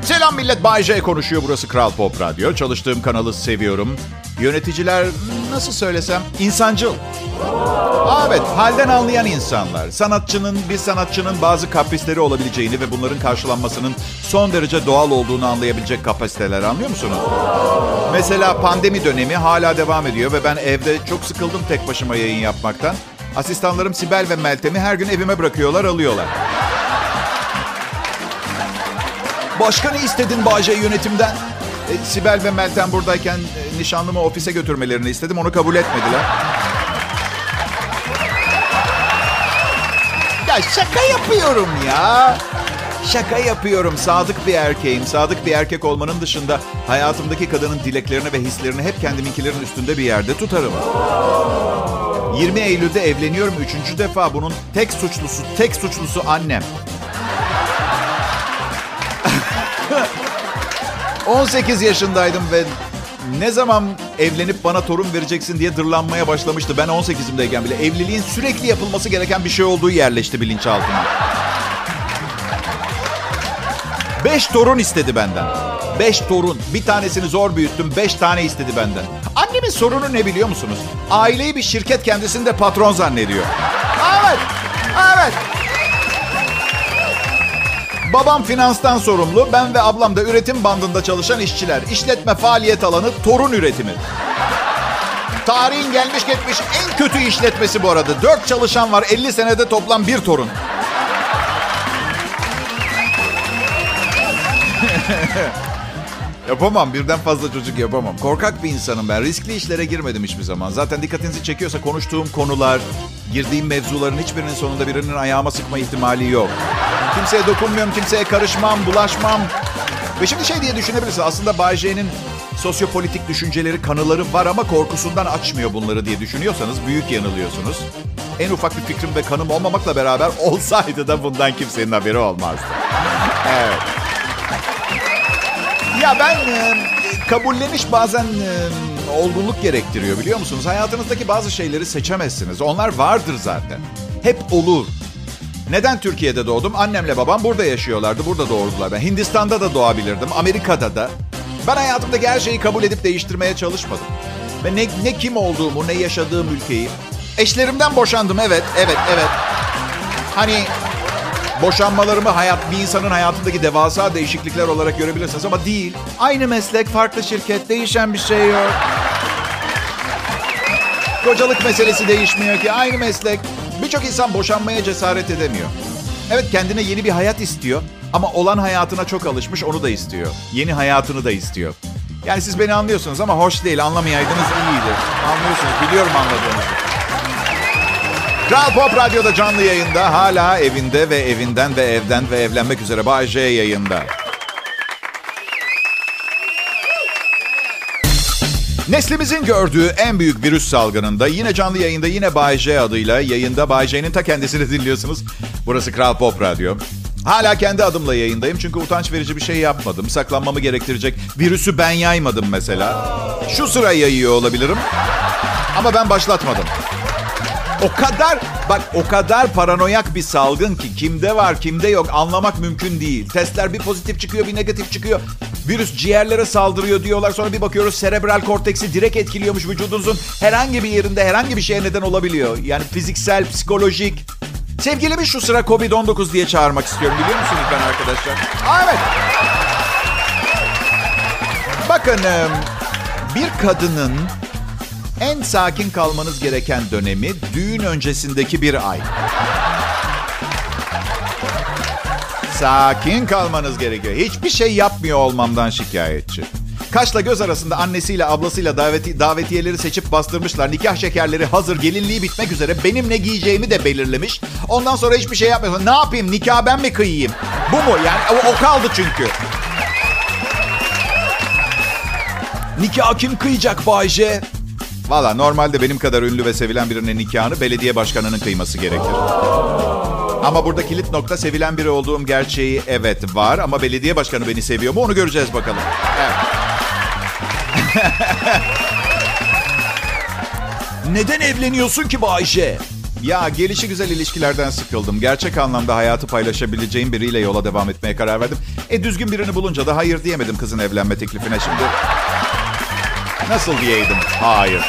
Selam 0.03 0.37
millet. 0.37 0.65
Bay 0.65 0.83
J 0.83 1.01
konuşuyor. 1.01 1.43
Burası 1.47 1.69
Kral 1.69 1.91
Pop 1.91 2.21
Radyo. 2.21 2.55
Çalıştığım 2.55 3.03
kanalı 3.03 3.35
seviyorum. 3.35 3.97
Yöneticiler 4.41 5.07
nasıl 5.51 5.73
söylesem 5.73 6.23
insancıl. 6.39 6.95
Evet, 8.29 8.43
halden 8.57 8.89
anlayan 8.89 9.27
insanlar. 9.27 9.91
Sanatçının, 9.91 10.59
bir 10.71 10.79
sanatçının 10.79 11.43
bazı 11.43 11.71
kaprisleri 11.71 12.21
olabileceğini 12.21 12.81
ve 12.81 12.91
bunların 12.91 13.19
karşılanmasının 13.19 13.95
son 14.23 14.53
derece 14.53 14.87
doğal 14.87 15.11
olduğunu 15.11 15.47
anlayabilecek 15.47 16.05
kapasiteler 16.05 16.63
anlıyor 16.63 16.91
musunuz? 16.91 17.19
Mesela 18.13 18.61
pandemi 18.61 19.05
dönemi 19.05 19.37
hala 19.37 19.77
devam 19.77 20.07
ediyor 20.07 20.33
ve 20.33 20.45
ben 20.45 20.57
evde 20.57 20.99
çok 21.09 21.25
sıkıldım 21.25 21.61
tek 21.69 21.89
başıma 21.89 22.17
yayın 22.17 22.39
yapmaktan. 22.39 22.97
Asistanlarım 23.37 23.95
Sibel 23.95 24.27
ve 24.31 24.37
Meltem'i 24.37 24.81
her 24.81 24.95
gün 24.95 25.09
evime 25.09 25.39
bırakıyorlar, 25.39 25.85
alıyorlar. 25.85 26.27
Başka 29.61 29.91
ne 29.91 30.05
istedin 30.05 30.45
Bağcay 30.45 30.79
yönetimden? 30.79 31.37
E, 31.91 32.05
Sibel 32.05 32.41
ve 32.45 32.51
Meltem 32.51 32.93
buradayken 32.93 33.39
e, 33.39 33.79
nişanlımı 33.79 34.21
ofise 34.21 34.53
götürmelerini 34.53 35.11
istedim. 35.11 35.39
Onu 35.39 35.53
kabul 35.53 35.75
etmediler. 35.75 36.21
Ya 40.55 40.63
şaka 40.63 41.03
yapıyorum 41.03 41.69
ya. 41.87 42.39
Şaka 43.07 43.39
yapıyorum. 43.39 43.97
Sadık 43.97 44.47
bir 44.47 44.55
erkeğim. 44.55 45.07
Sadık 45.07 45.47
bir 45.47 45.53
erkek 45.53 45.85
olmanın 45.85 46.21
dışında 46.21 46.61
hayatımdaki 46.87 47.49
kadının 47.49 47.79
dileklerini 47.85 48.33
ve 48.33 48.39
hislerini 48.39 48.83
hep 48.83 49.01
kendiminkilerin 49.01 49.61
üstünde 49.61 49.99
bir 49.99 50.03
yerde 50.03 50.37
tutarım. 50.37 50.73
20 52.39 52.61
Eylül'de 52.61 53.09
evleniyorum. 53.09 53.55
Üçüncü 53.61 53.99
defa 53.99 54.35
bunun 54.35 54.53
tek 54.75 54.93
suçlusu, 54.93 55.43
tek 55.57 55.77
suçlusu 55.77 56.23
annem. 56.27 56.63
18 61.27 61.83
yaşındaydım 61.83 62.43
ve 62.53 62.65
ne 63.39 63.51
zaman 63.51 63.85
evlenip 64.19 64.65
bana 64.65 64.81
torun 64.81 65.13
vereceksin 65.13 65.59
diye 65.59 65.77
dırlanmaya 65.77 66.29
başlamıştı. 66.29 66.77
Ben 66.77 66.89
18'imdeyken 66.89 67.65
bile 67.65 67.75
evliliğin 67.87 68.23
sürekli 68.23 68.67
yapılması 68.67 69.09
gereken 69.09 69.45
bir 69.45 69.51
şey 69.51 69.65
olduğu 69.65 69.91
yerleşti 69.91 70.41
bilinçaltıma. 70.41 71.05
Beş 74.25 74.47
torun 74.47 74.79
istedi 74.79 75.17
benden. 75.17 75.47
Beş 75.99 76.21
torun. 76.21 76.59
Bir 76.75 76.85
tanesini 76.85 77.29
zor 77.29 77.57
büyüttüm. 77.57 77.93
Beş 77.97 78.15
tane 78.15 78.45
istedi 78.45 78.73
benden. 78.77 79.05
Annemin 79.37 79.71
sorunu 79.71 80.13
ne 80.13 80.27
biliyor 80.27 80.49
musunuz? 80.49 80.79
Aileyi 81.11 81.57
bir 81.57 81.63
şirket 81.63 82.03
kendisinde 82.03 82.53
patron 82.53 82.93
zannediyor. 82.93 83.45
Evet. 84.25 84.39
Evet. 85.17 85.33
Babam 88.15 88.43
finanstan 88.43 88.99
sorumlu. 88.99 89.49
Ben 89.53 89.75
ve 89.75 89.83
ablam 89.83 90.17
da 90.17 90.23
üretim 90.23 90.65
bandında 90.65 91.03
çalışan 91.03 91.41
işçiler. 91.41 91.83
İşletme 91.91 92.35
faaliyet 92.35 92.85
alanı 92.85 93.11
torun 93.25 93.53
üretimi. 93.53 93.95
Tarihin 95.47 95.93
gelmiş 95.93 96.27
geçmiş 96.27 96.61
en 96.61 96.97
kötü 96.97 97.19
işletmesi 97.19 97.83
bu 97.83 97.91
arada. 97.91 98.23
Dört 98.23 98.47
çalışan 98.47 98.93
var. 98.93 99.05
50 99.11 99.33
senede 99.33 99.69
toplam 99.69 100.07
bir 100.07 100.19
torun. 100.19 100.49
Yapamam. 106.49 106.95
Birden 106.95 107.19
fazla 107.19 107.53
çocuk 107.53 107.79
yapamam. 107.79 108.17
Korkak 108.17 108.63
bir 108.63 108.71
insanım 108.71 109.09
ben. 109.09 109.23
Riskli 109.23 109.55
işlere 109.55 109.85
girmedim 109.85 110.25
hiçbir 110.25 110.43
zaman. 110.43 110.71
Zaten 110.71 111.03
dikkatinizi 111.03 111.43
çekiyorsa 111.43 111.81
konuştuğum 111.81 112.33
konular, 112.33 112.81
girdiğim 113.33 113.67
mevzuların 113.67 114.19
hiçbirinin 114.19 114.55
sonunda 114.55 114.87
birinin 114.87 115.15
ayağıma 115.15 115.51
sıkma 115.51 115.79
ihtimali 115.79 116.31
yok. 116.31 116.49
Kimseye 117.15 117.47
dokunmuyorum, 117.47 117.95
kimseye 117.95 118.25
karışmam, 118.25 118.87
bulaşmam. 118.87 119.41
Ve 120.21 120.27
şimdi 120.27 120.45
şey 120.45 120.61
diye 120.61 120.77
düşünebilirsin. 120.77 121.23
Aslında 121.23 121.59
Bay 121.59 121.77
sosyopolitik 122.57 123.29
düşünceleri, 123.29 123.83
kanıları 123.83 124.33
var 124.33 124.47
ama 124.47 124.63
korkusundan 124.63 125.27
açmıyor 125.27 125.73
bunları 125.73 126.07
diye 126.07 126.21
düşünüyorsanız 126.21 126.87
büyük 126.87 127.11
yanılıyorsunuz. 127.11 127.77
En 128.41 128.51
ufak 128.51 128.77
bir 128.77 128.83
fikrim 128.83 129.15
ve 129.15 129.23
kanım 129.23 129.51
olmamakla 129.51 129.97
beraber 129.97 130.31
olsaydı 130.41 131.09
da 131.09 131.25
bundan 131.25 131.53
kimsenin 131.53 131.93
haberi 131.93 132.19
olmazdı. 132.19 132.63
Evet. 133.49 133.79
Ya 136.03 136.17
ben 136.21 136.37
e, 136.37 136.75
kabulleniş 137.29 137.93
bazen 137.93 138.25
e, 138.25 138.69
olgunluk 139.19 139.63
gerektiriyor 139.63 140.19
biliyor 140.19 140.39
musunuz? 140.39 140.67
Hayatınızdaki 140.67 141.29
bazı 141.29 141.51
şeyleri 141.51 141.87
seçemezsiniz. 141.87 142.63
Onlar 142.63 142.95
vardır 142.95 143.35
zaten. 143.43 143.81
Hep 144.23 144.37
olur. 144.51 144.87
Neden 145.71 146.01
Türkiye'de 146.01 146.47
doğdum? 146.47 146.77
Annemle 146.77 147.17
babam 147.17 147.45
burada 147.45 147.65
yaşıyorlardı. 147.65 148.27
Burada 148.27 148.49
doğurdular. 148.49 148.93
Ben 148.93 149.01
Hindistan'da 149.01 149.61
da 149.61 149.75
doğabilirdim. 149.75 150.29
Amerika'da 150.37 150.95
da. 150.95 151.11
Ben 151.67 151.77
hayatımdaki 151.77 152.29
her 152.29 152.41
şeyi 152.41 152.61
kabul 152.61 152.83
edip 152.83 153.05
değiştirmeye 153.05 153.57
çalışmadım. 153.57 154.05
Ve 154.65 154.77
ne, 154.77 154.87
ne 155.05 155.19
kim 155.19 155.37
olduğumu, 155.37 155.87
ne 155.87 155.93
yaşadığım 155.93 156.55
ülkeyi. 156.55 156.89
Eşlerimden 157.39 157.97
boşandım 157.97 158.39
evet, 158.41 158.63
evet, 158.79 158.97
evet. 159.15 159.29
Hani 160.35 160.65
boşanmalarımı 161.63 162.29
hayat 162.29 162.59
bir 162.73 162.79
insanın 162.79 163.11
hayatındaki 163.11 163.63
devasa 163.63 164.15
değişiklikler 164.15 164.69
olarak 164.69 164.99
görebilirsiniz 164.99 165.45
ama 165.45 165.65
değil. 165.65 165.97
Aynı 166.19 166.49
meslek, 166.49 166.89
farklı 166.89 167.23
şirket, 167.23 167.69
değişen 167.69 168.13
bir 168.13 168.19
şey 168.19 168.51
yok. 168.51 168.71
Kocalık 171.25 171.65
meselesi 171.65 172.09
değişmiyor 172.09 172.61
ki. 172.61 172.73
Aynı 172.73 172.99
meslek. 172.99 173.41
Birçok 173.85 174.05
insan 174.05 174.35
boşanmaya 174.35 174.85
cesaret 174.85 175.31
edemiyor. 175.31 175.69
Evet 176.31 176.51
kendine 176.51 176.83
yeni 176.83 177.05
bir 177.05 177.11
hayat 177.11 177.41
istiyor 177.41 177.83
ama 178.13 178.33
olan 178.33 178.59
hayatına 178.59 179.05
çok 179.05 179.27
alışmış 179.27 179.65
onu 179.65 179.83
da 179.83 179.91
istiyor. 179.91 180.27
Yeni 180.53 180.73
hayatını 180.73 181.25
da 181.25 181.31
istiyor. 181.31 181.75
Yani 182.27 182.43
siz 182.43 182.59
beni 182.59 182.75
anlıyorsunuz 182.75 183.21
ama 183.21 183.35
hoş 183.35 183.65
değil. 183.65 183.85
Anlamayaydınız 183.85 184.37
iyiydi. 184.37 184.95
Anlıyorsunuz. 185.27 185.89
Biliyorum 185.89 186.13
anladığınızı. 186.17 186.75
Kral 188.49 188.75
Pop 188.75 188.97
Radyo'da 188.97 189.35
canlı 189.35 189.63
yayında. 189.63 190.13
Hala 190.13 190.59
evinde 190.59 191.11
ve 191.11 191.17
evinden 191.17 191.77
ve 191.77 191.83
evden 191.83 192.31
ve 192.31 192.43
evlenmek 192.43 192.81
üzere 192.81 193.07
Bay 193.07 193.27
J 193.27 193.41
yayında. 193.41 194.03
Neslimizin 198.89 199.45
gördüğü 199.45 199.87
en 199.87 200.19
büyük 200.19 200.45
virüs 200.45 200.69
salgınında 200.69 201.27
yine 201.27 201.55
canlı 201.55 201.79
yayında 201.79 202.07
yine 202.07 202.35
Bay 202.35 202.59
J 202.59 202.81
adıyla 202.81 203.21
yayında 203.21 203.69
Bay 203.69 203.87
J'nin 203.89 204.11
ta 204.11 204.23
kendisini 204.23 204.71
dinliyorsunuz. 204.71 205.25
Burası 205.67 205.93
Kral 205.93 206.19
Pop 206.19 206.41
Radyo. 206.41 206.77
Hala 207.25 207.55
kendi 207.55 207.85
adımla 207.85 208.15
yayındayım 208.15 208.59
çünkü 208.59 208.79
utanç 208.79 209.13
verici 209.13 209.37
bir 209.37 209.41
şey 209.41 209.57
yapmadım. 209.57 210.11
Saklanmamı 210.11 210.61
gerektirecek 210.61 211.15
virüsü 211.39 211.79
ben 211.79 211.91
yaymadım 211.91 212.45
mesela. 212.51 213.19
Şu 213.57 213.67
sıra 213.67 213.93
yayıyor 213.93 214.33
olabilirim 214.33 214.79
ama 215.79 215.95
ben 215.95 216.11
başlatmadım. 216.11 216.65
O 217.85 217.89
kadar 217.89 218.39
bak 218.69 218.83
o 218.95 219.07
kadar 219.07 219.53
paranoyak 219.53 220.15
bir 220.15 220.23
salgın 220.23 220.75
ki 220.75 220.95
kimde 220.97 221.37
var 221.37 221.61
kimde 221.61 221.89
yok 221.89 222.07
anlamak 222.13 222.59
mümkün 222.59 223.01
değil. 223.01 223.29
Testler 223.29 223.73
bir 223.73 223.79
pozitif 223.79 224.21
çıkıyor 224.21 224.47
bir 224.47 224.55
negatif 224.55 224.93
çıkıyor. 224.93 225.21
Virüs 225.69 225.97
ciğerlere 225.97 226.45
saldırıyor 226.45 227.05
diyorlar. 227.05 227.31
Sonra 227.31 227.53
bir 227.53 227.61
bakıyoruz 227.61 227.95
serebral 227.95 228.41
korteksi 228.41 228.95
direkt 228.95 229.17
etkiliyormuş 229.17 229.69
vücudunuzun 229.69 230.19
herhangi 230.41 230.83
bir 230.83 230.89
yerinde 230.89 231.25
herhangi 231.25 231.57
bir 231.57 231.63
şeye 231.63 231.83
neden 231.83 232.03
olabiliyor. 232.03 232.59
Yani 232.59 232.85
fiziksel, 232.85 233.49
psikolojik. 233.49 234.27
Sevgilimi 234.81 235.27
şu 235.27 235.41
sıra 235.41 235.61
Covid-19 235.61 236.33
diye 236.33 236.47
çağırmak 236.47 236.87
istiyorum 236.87 237.19
biliyor 237.23 237.41
musunuz 237.41 237.63
ben 237.73 237.81
arkadaşlar? 237.89 238.35
Evet. 238.85 238.99
Bakın 241.89 242.21
bir 243.35 243.49
kadının 243.63 244.13
en 245.25 245.43
sakin 245.43 245.91
kalmanız 245.91 246.41
gereken 246.41 246.83
dönemi 246.91 247.29
düğün 247.55 247.81
öncesindeki 247.81 248.63
bir 248.63 248.91
ay. 248.91 248.99
Sakin 252.59 253.27
kalmanız 253.27 253.79
gerekiyor. 253.79 254.15
Hiçbir 254.15 254.51
şey 254.51 254.75
yapmıyor 254.75 255.19
olmamdan 255.19 255.71
şikayetçi. 255.71 256.45
Kaşla 256.91 257.21
göz 257.21 257.41
arasında 257.41 257.77
annesiyle 257.77 258.27
ablasıyla 258.27 258.77
daveti, 258.77 259.21
davetiyeleri 259.21 259.79
seçip 259.79 260.13
bastırmışlar. 260.13 260.73
Nikah 260.73 260.97
şekerleri 260.97 261.45
hazır, 261.45 261.81
gelinliği 261.81 262.23
bitmek 262.23 262.53
üzere. 262.53 262.77
Benim 262.85 263.09
ne 263.09 263.17
giyeceğimi 263.17 263.71
de 263.71 263.85
belirlemiş. 263.85 264.41
Ondan 264.69 264.97
sonra 264.97 265.15
hiçbir 265.17 265.37
şey 265.37 265.49
yapmıyorsun. 265.49 265.87
Ne 265.87 265.91
yapayım? 265.91 266.31
Nikah 266.31 266.67
ben 266.67 266.81
mi 266.81 266.93
kıyayım? 266.93 267.33
Bu 267.73 267.77
mu? 267.77 267.99
Yani 268.07 268.21
o, 268.33 268.49
o 268.49 268.61
kaldı 268.61 268.87
çünkü. 268.95 269.27
Nikah 272.81 273.19
kim 273.19 273.39
kıyacak 273.39 273.87
Bayce? 273.87 274.41
Valla 275.09 275.35
normalde 275.35 275.83
benim 275.83 275.99
kadar 275.99 276.23
ünlü 276.23 276.45
ve 276.45 276.55
sevilen 276.55 276.91
birinin 276.91 277.19
nikahını 277.19 277.61
belediye 277.61 277.97
başkanının 277.97 278.39
kıyması 278.39 278.79
gerekir. 278.79 279.11
Ama 280.45 280.65
burada 280.65 280.87
kilit 280.87 281.13
nokta 281.13 281.37
sevilen 281.37 281.79
biri 281.79 281.89
olduğum 281.89 282.27
gerçeği 282.27 282.83
evet 282.87 283.35
var 283.35 283.59
ama 283.59 283.83
belediye 283.83 284.17
başkanı 284.17 284.49
beni 284.49 284.63
seviyor 284.63 284.95
mu 284.95 285.01
onu 285.01 285.15
göreceğiz 285.15 285.55
bakalım. 285.55 285.83
Neden 291.13 291.41
evleniyorsun 291.41 292.03
ki 292.03 292.23
Bayşe? 292.23 292.79
Ya 293.23 293.49
gelişi 293.49 293.89
güzel 293.89 294.11
ilişkilerden 294.11 294.71
sıkıldım. 294.71 295.21
Gerçek 295.21 295.59
anlamda 295.59 295.97
hayatı 295.97 296.27
paylaşabileceğim 296.27 297.13
biriyle 297.13 297.39
yola 297.39 297.65
devam 297.65 297.91
etmeye 297.91 298.17
karar 298.17 298.41
verdim. 298.41 298.59
E 298.91 299.05
düzgün 299.05 299.33
birini 299.33 299.55
bulunca 299.55 299.87
da 299.87 299.97
hayır 299.97 300.25
diyemedim 300.25 300.57
kızın 300.57 300.79
evlenme 300.79 301.19
teklifine 301.19 301.61
şimdi. 301.61 301.83
Nasıl 303.49 303.79
diyeydim? 303.79 304.17
Hayır. 304.41 304.83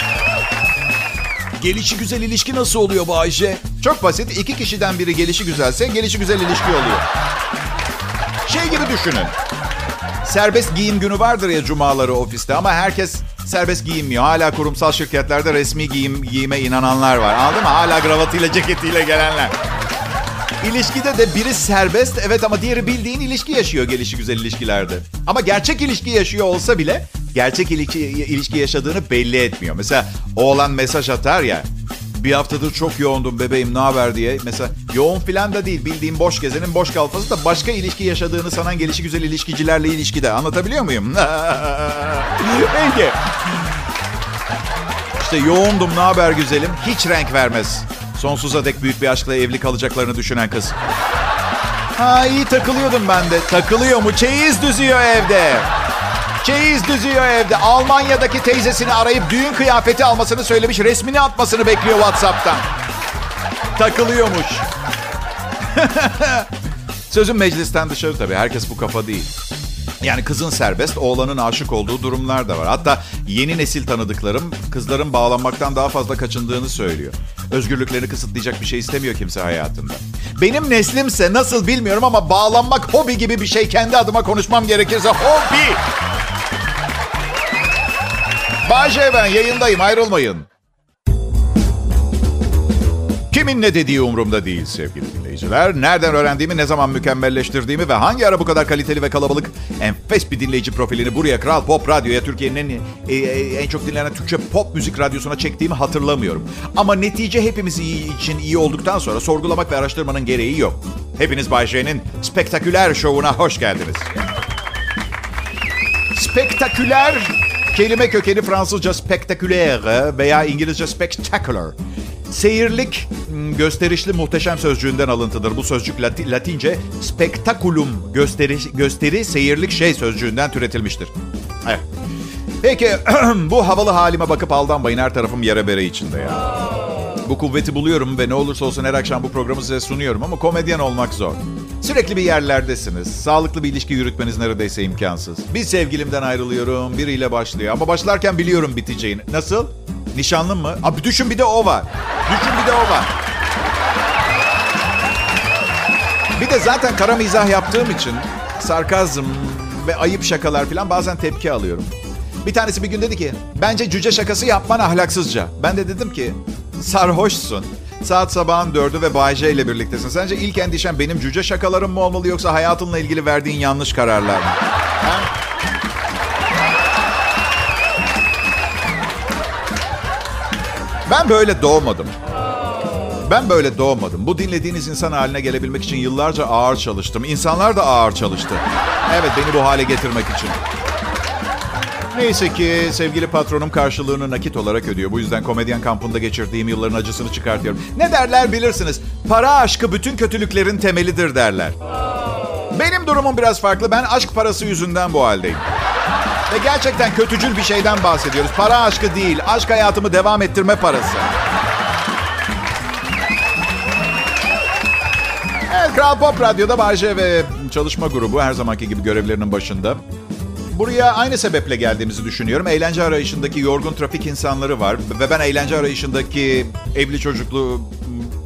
Gelişi 1.61 1.97
güzel 1.97 2.21
ilişki 2.21 2.55
nasıl 2.55 2.79
oluyor 2.79 3.07
Bayşe? 3.07 3.57
Çok 3.83 4.03
basit. 4.03 4.37
İki 4.37 4.55
kişiden 4.55 4.99
biri 4.99 5.15
gelişi 5.15 5.45
güzelse 5.45 5.87
gelişi 5.87 6.19
güzel 6.19 6.39
ilişki 6.39 6.69
oluyor. 6.69 6.99
Şey 8.47 8.63
gibi 8.63 8.83
düşünün. 8.93 9.25
Serbest 10.25 10.75
giyim 10.75 10.99
günü 10.99 11.19
vardır 11.19 11.49
ya 11.49 11.65
cumaları 11.65 12.13
ofiste 12.13 12.55
ama 12.55 12.73
herkes 12.73 13.15
serbest 13.45 13.85
giyinmiyor. 13.85 14.23
Hala 14.23 14.51
kurumsal 14.51 14.91
şirketlerde 14.91 15.53
resmi 15.53 15.89
giyim 15.89 16.23
giyime 16.23 16.59
inananlar 16.59 17.17
var. 17.17 17.33
Anladın 17.33 17.61
mı? 17.63 17.69
Hala 17.69 17.99
kravatıyla 17.99 18.51
ceketiyle 18.51 19.03
gelenler. 19.03 19.49
İlişkide 20.71 21.17
de 21.17 21.35
biri 21.35 21.53
serbest 21.53 22.19
evet 22.27 22.43
ama 22.43 22.61
diğeri 22.61 22.87
bildiğin 22.87 23.19
ilişki 23.19 23.51
yaşıyor 23.51 23.85
gelişi 23.85 24.17
güzel 24.17 24.39
ilişkilerde. 24.39 24.93
Ama 25.27 25.41
gerçek 25.41 25.81
ilişki 25.81 26.09
yaşıyor 26.09 26.45
olsa 26.45 26.77
bile 26.77 27.05
gerçek 27.35 27.71
ilişki, 27.71 27.99
ilişki 27.99 28.57
yaşadığını 28.57 29.09
belli 29.11 29.37
etmiyor. 29.37 29.75
Mesela 29.75 30.05
oğlan 30.35 30.71
mesaj 30.71 31.09
atar 31.09 31.41
ya 31.41 31.63
bir 32.25 32.31
haftadır 32.31 32.73
çok 32.73 32.99
yoğundum 32.99 33.39
bebeğim 33.39 33.73
ne 33.73 33.79
haber 33.79 34.15
diye. 34.15 34.37
Mesela 34.43 34.69
yoğun 34.93 35.19
filan 35.19 35.53
da 35.53 35.65
değil 35.65 35.85
bildiğim 35.85 36.19
boş 36.19 36.39
gezenin 36.39 36.73
boş 36.73 36.91
kalfası 36.91 37.29
da 37.29 37.45
başka 37.45 37.71
ilişki 37.71 38.03
yaşadığını 38.03 38.51
sanan 38.51 38.77
gelişi 38.77 39.03
güzel 39.03 39.21
ilişkicilerle 39.21 39.87
ilişkide. 39.87 40.31
Anlatabiliyor 40.31 40.83
muyum? 40.83 41.13
Peki. 42.95 43.09
İşte 45.21 45.37
yoğundum 45.37 45.89
ne 45.95 45.99
haber 45.99 46.31
güzelim 46.31 46.69
hiç 46.87 47.07
renk 47.07 47.33
vermez. 47.33 47.83
Sonsuza 48.19 48.65
dek 48.65 48.81
büyük 48.81 49.01
bir 49.01 49.07
aşkla 49.07 49.35
evli 49.35 49.59
kalacaklarını 49.59 50.15
düşünen 50.15 50.49
kız. 50.49 50.71
Ha 51.97 52.25
iyi 52.25 52.45
takılıyordum 52.45 53.07
ben 53.07 53.31
de. 53.31 53.39
Takılıyor 53.39 54.01
mu? 54.01 54.15
Çeyiz 54.15 54.61
düzüyor 54.61 55.01
evde. 55.01 55.53
Çeyiz 56.45 56.87
düzüyor 56.87 57.25
evde. 57.25 57.57
Almanya'daki 57.57 58.43
teyzesini 58.43 58.93
arayıp 58.93 59.29
düğün 59.29 59.53
kıyafeti 59.53 60.05
almasını 60.05 60.43
söylemiş. 60.43 60.79
Resmini 60.79 61.21
atmasını 61.21 61.65
bekliyor 61.65 61.97
WhatsApp'tan. 61.97 62.57
Takılıyormuş. 63.79 64.45
Sözüm 67.09 67.37
meclisten 67.37 67.89
dışarı 67.89 68.17
tabii. 68.17 68.35
Herkes 68.35 68.69
bu 68.69 68.77
kafa 68.77 69.07
değil. 69.07 69.25
Yani 70.03 70.23
kızın 70.23 70.49
serbest, 70.49 70.97
oğlanın 70.97 71.37
aşık 71.37 71.71
olduğu 71.73 72.03
durumlar 72.03 72.49
da 72.49 72.57
var. 72.57 72.67
Hatta 72.67 73.03
yeni 73.27 73.57
nesil 73.57 73.87
tanıdıklarım 73.87 74.51
kızların 74.71 75.13
bağlanmaktan 75.13 75.75
daha 75.75 75.89
fazla 75.89 76.17
kaçındığını 76.17 76.69
söylüyor. 76.69 77.13
Özgürlüklerini 77.51 78.09
kısıtlayacak 78.09 78.61
bir 78.61 78.65
şey 78.65 78.79
istemiyor 78.79 79.15
kimse 79.15 79.41
hayatında. 79.41 79.93
Benim 80.41 80.69
neslimse 80.69 81.33
nasıl 81.33 81.67
bilmiyorum 81.67 82.03
ama 82.03 82.29
bağlanmak 82.29 82.93
hobi 82.93 83.17
gibi 83.17 83.41
bir 83.41 83.47
şey. 83.47 83.69
Kendi 83.69 83.97
adıma 83.97 84.21
konuşmam 84.23 84.67
gerekirse 84.67 85.09
hobi. 85.09 85.75
Bahçe 88.75 89.11
ben 89.13 89.25
yayındayım 89.25 89.81
ayrılmayın. 89.81 90.37
Kimin 93.33 93.61
ne 93.61 93.73
dediği 93.73 94.01
umurumda 94.01 94.45
değil 94.45 94.65
sevgili 94.65 95.05
dinleyiciler. 95.13 95.75
Nereden 95.75 96.15
öğrendiğimi, 96.15 96.57
ne 96.57 96.65
zaman 96.65 96.89
mükemmelleştirdiğimi 96.89 97.89
ve 97.89 97.93
hangi 97.93 98.27
ara 98.27 98.39
bu 98.39 98.45
kadar 98.45 98.67
kaliteli 98.67 99.01
ve 99.01 99.09
kalabalık 99.09 99.51
enfes 99.81 100.31
bir 100.31 100.39
dinleyici 100.39 100.71
profilini 100.71 101.15
buraya 101.15 101.39
Kral 101.39 101.65
Pop 101.65 101.89
Radyo'ya 101.89 102.23
Türkiye'nin 102.23 102.55
en, 102.55 102.79
e, 103.09 103.15
e, 103.15 103.55
en 103.55 103.67
çok 103.67 103.87
dinlenen 103.87 104.13
Türkçe 104.13 104.37
pop 104.37 104.75
müzik 104.75 104.99
radyosuna 104.99 105.37
çektiğimi 105.37 105.75
hatırlamıyorum. 105.75 106.49
Ama 106.77 106.95
netice 106.95 107.41
hepimiz 107.41 107.79
iyi, 107.79 108.17
için 108.17 108.39
iyi 108.39 108.57
olduktan 108.57 108.99
sonra 108.99 109.19
sorgulamak 109.19 109.71
ve 109.71 109.77
araştırmanın 109.77 110.25
gereği 110.25 110.59
yok. 110.59 110.83
Hepiniz 111.17 111.51
Bay 111.51 111.67
J'nin 111.67 112.01
spektaküler 112.21 112.93
şovuna 112.93 113.33
hoş 113.33 113.59
geldiniz. 113.59 113.95
Spektaküler 116.19 117.44
kelime 117.75 118.09
kökeni 118.09 118.41
Fransızca 118.41 118.93
spectaculaire 118.93 120.17
veya 120.17 120.43
İngilizce 120.43 120.87
spectacular. 120.87 121.75
Seyirlik, 122.31 123.07
hmm, 123.29 123.57
gösterişli 123.57 124.13
muhteşem 124.13 124.57
sözcüğünden 124.57 125.07
alıntıdır. 125.07 125.57
Bu 125.57 125.63
sözcük 125.63 125.99
Lati- 125.99 126.31
Latince 126.31 126.77
spectaculum, 127.01 127.87
gösteri, 128.13 128.57
gösteri, 128.73 129.25
seyirlik 129.25 129.71
şey 129.71 129.93
sözcüğünden 129.93 130.51
türetilmiştir. 130.51 131.07
Peki 132.61 132.89
bu 133.35 133.67
havalı 133.67 133.89
halime 133.89 134.29
bakıp 134.29 134.51
aldanmayın 134.51 134.97
her 134.97 135.13
tarafım 135.13 135.43
yere 135.43 135.67
bere 135.67 135.83
içinde 135.85 136.17
ya. 136.17 136.59
Bu 137.29 137.37
kuvveti 137.37 137.75
buluyorum 137.75 138.17
ve 138.17 138.29
ne 138.29 138.33
olursa 138.33 138.65
olsun 138.65 138.83
her 138.83 138.93
akşam 138.93 139.23
bu 139.23 139.31
programı 139.31 139.61
size 139.61 139.79
sunuyorum 139.79 140.23
ama 140.23 140.39
komedyen 140.39 140.79
olmak 140.79 141.13
zor. 141.13 141.33
Sürekli 141.85 142.15
bir 142.15 142.21
yerlerdesiniz. 142.21 143.07
Sağlıklı 143.21 143.63
bir 143.63 143.69
ilişki 143.69 143.93
yürütmeniz 143.93 144.37
neredeyse 144.37 144.83
imkansız. 144.83 145.37
Bir 145.53 145.63
sevgilimden 145.63 146.21
ayrılıyorum, 146.21 146.97
biriyle 146.97 147.31
başlıyor. 147.31 147.73
Ama 147.73 147.87
başlarken 147.87 148.37
biliyorum 148.37 148.75
biteceğini. 148.75 149.21
Nasıl? 149.31 149.67
Nişanlın 150.15 150.57
mı? 150.57 150.75
Abi 150.83 151.03
düşün 151.03 151.29
bir 151.29 151.37
de 151.37 151.43
o 151.43 151.65
var. 151.65 151.83
Düşün 152.31 152.53
bir 152.61 152.67
de 152.67 152.73
o 152.73 152.91
var. 152.91 153.05
Bir 156.41 156.49
de 156.49 156.59
zaten 156.59 156.95
kara 156.95 157.15
mizah 157.15 157.49
yaptığım 157.49 157.91
için 157.91 158.13
sarkazm 158.59 159.25
ve 159.87 159.95
ayıp 159.95 160.23
şakalar 160.23 160.65
falan 160.65 160.89
bazen 160.89 161.17
tepki 161.17 161.51
alıyorum. 161.51 161.83
Bir 162.45 162.53
tanesi 162.53 162.83
bir 162.83 162.87
gün 162.87 163.01
dedi 163.01 163.17
ki, 163.17 163.31
bence 163.61 163.89
cüce 163.89 164.11
şakası 164.11 164.45
yapman 164.45 164.79
ahlaksızca. 164.79 165.47
Ben 165.63 165.77
de 165.77 165.87
dedim 165.87 166.13
ki, 166.13 166.33
sarhoşsun. 166.81 167.65
Saat 168.03 168.31
sabahın 168.31 168.73
dördü 168.73 169.01
ve 169.01 169.13
Bay 169.13 169.35
J 169.35 169.51
ile 169.51 169.67
birliktesin. 169.67 170.09
Sence 170.09 170.35
ilk 170.35 170.57
endişen 170.57 170.99
benim 170.99 171.19
cüce 171.19 171.43
şakalarım 171.43 171.91
mı 171.91 171.99
olmalı 171.99 172.27
yoksa 172.27 172.53
hayatınla 172.53 172.99
ilgili 172.99 173.25
verdiğin 173.25 173.59
yanlış 173.59 173.93
kararlar 173.93 174.37
mı? 174.37 174.45
Ha? 175.01 175.19
Ben 181.11 181.29
böyle 181.29 181.61
doğmadım. 181.61 182.07
Ben 183.31 183.49
böyle 183.49 183.77
doğmadım. 183.77 184.27
Bu 184.27 184.37
dinlediğiniz 184.37 184.87
insan 184.87 185.11
haline 185.11 185.41
gelebilmek 185.41 185.83
için 185.83 185.97
yıllarca 185.97 186.45
ağır 186.45 186.75
çalıştım. 186.75 187.23
İnsanlar 187.23 187.75
da 187.75 187.85
ağır 187.85 188.11
çalıştı. 188.11 188.55
Evet 189.13 189.31
beni 189.37 189.53
bu 189.53 189.65
hale 189.65 189.83
getirmek 189.83 190.25
için. 190.37 190.49
Neyse 192.17 192.53
ki 192.53 192.89
sevgili 192.91 193.27
patronum 193.27 193.69
karşılığını 193.69 194.31
nakit 194.31 194.57
olarak 194.57 194.87
ödüyor. 194.87 195.11
Bu 195.11 195.19
yüzden 195.19 195.43
komedyen 195.43 195.81
kampında 195.81 196.19
geçirdiğim 196.19 196.67
yılların 196.67 196.95
acısını 196.95 197.31
çıkartıyorum. 197.31 197.81
Ne 197.97 198.11
derler 198.11 198.51
bilirsiniz. 198.51 199.01
Para 199.29 199.51
aşkı 199.51 199.91
bütün 199.91 200.17
kötülüklerin 200.17 200.77
temelidir 200.77 201.35
derler. 201.35 201.71
Benim 202.79 203.07
durumum 203.07 203.37
biraz 203.37 203.61
farklı. 203.61 203.91
Ben 203.91 204.03
aşk 204.03 204.35
parası 204.35 204.65
yüzünden 204.65 205.13
bu 205.13 205.25
haldeyim. 205.25 205.57
Ve 206.53 206.57
gerçekten 206.63 207.15
kötücül 207.15 207.57
bir 207.57 207.61
şeyden 207.63 208.03
bahsediyoruz. 208.03 208.51
Para 208.57 208.79
aşkı 208.79 209.15
değil, 209.15 209.39
aşk 209.47 209.69
hayatımı 209.69 210.13
devam 210.13 210.41
ettirme 210.41 210.75
parası. 210.75 211.17
Evet, 215.79 215.95
Kral 215.95 216.19
Pop 216.19 216.41
Radyo'da 216.41 216.77
Bayce 216.77 217.17
ve 217.17 217.41
çalışma 217.71 218.07
grubu 218.07 218.41
her 218.41 218.53
zamanki 218.53 218.89
gibi 218.89 219.03
görevlerinin 219.03 219.51
başında. 219.51 219.95
Buraya 220.77 221.13
aynı 221.13 221.37
sebeple 221.37 221.75
geldiğimizi 221.75 222.25
düşünüyorum. 222.25 222.67
Eğlence 222.67 223.03
arayışındaki 223.03 223.59
yorgun 223.59 223.93
trafik 223.93 224.25
insanları 224.25 224.79
var. 224.79 224.97
Ve 225.19 225.29
ben 225.29 225.39
eğlence 225.39 225.77
arayışındaki 225.77 226.65
evli 226.95 227.19
çocuklu 227.19 227.81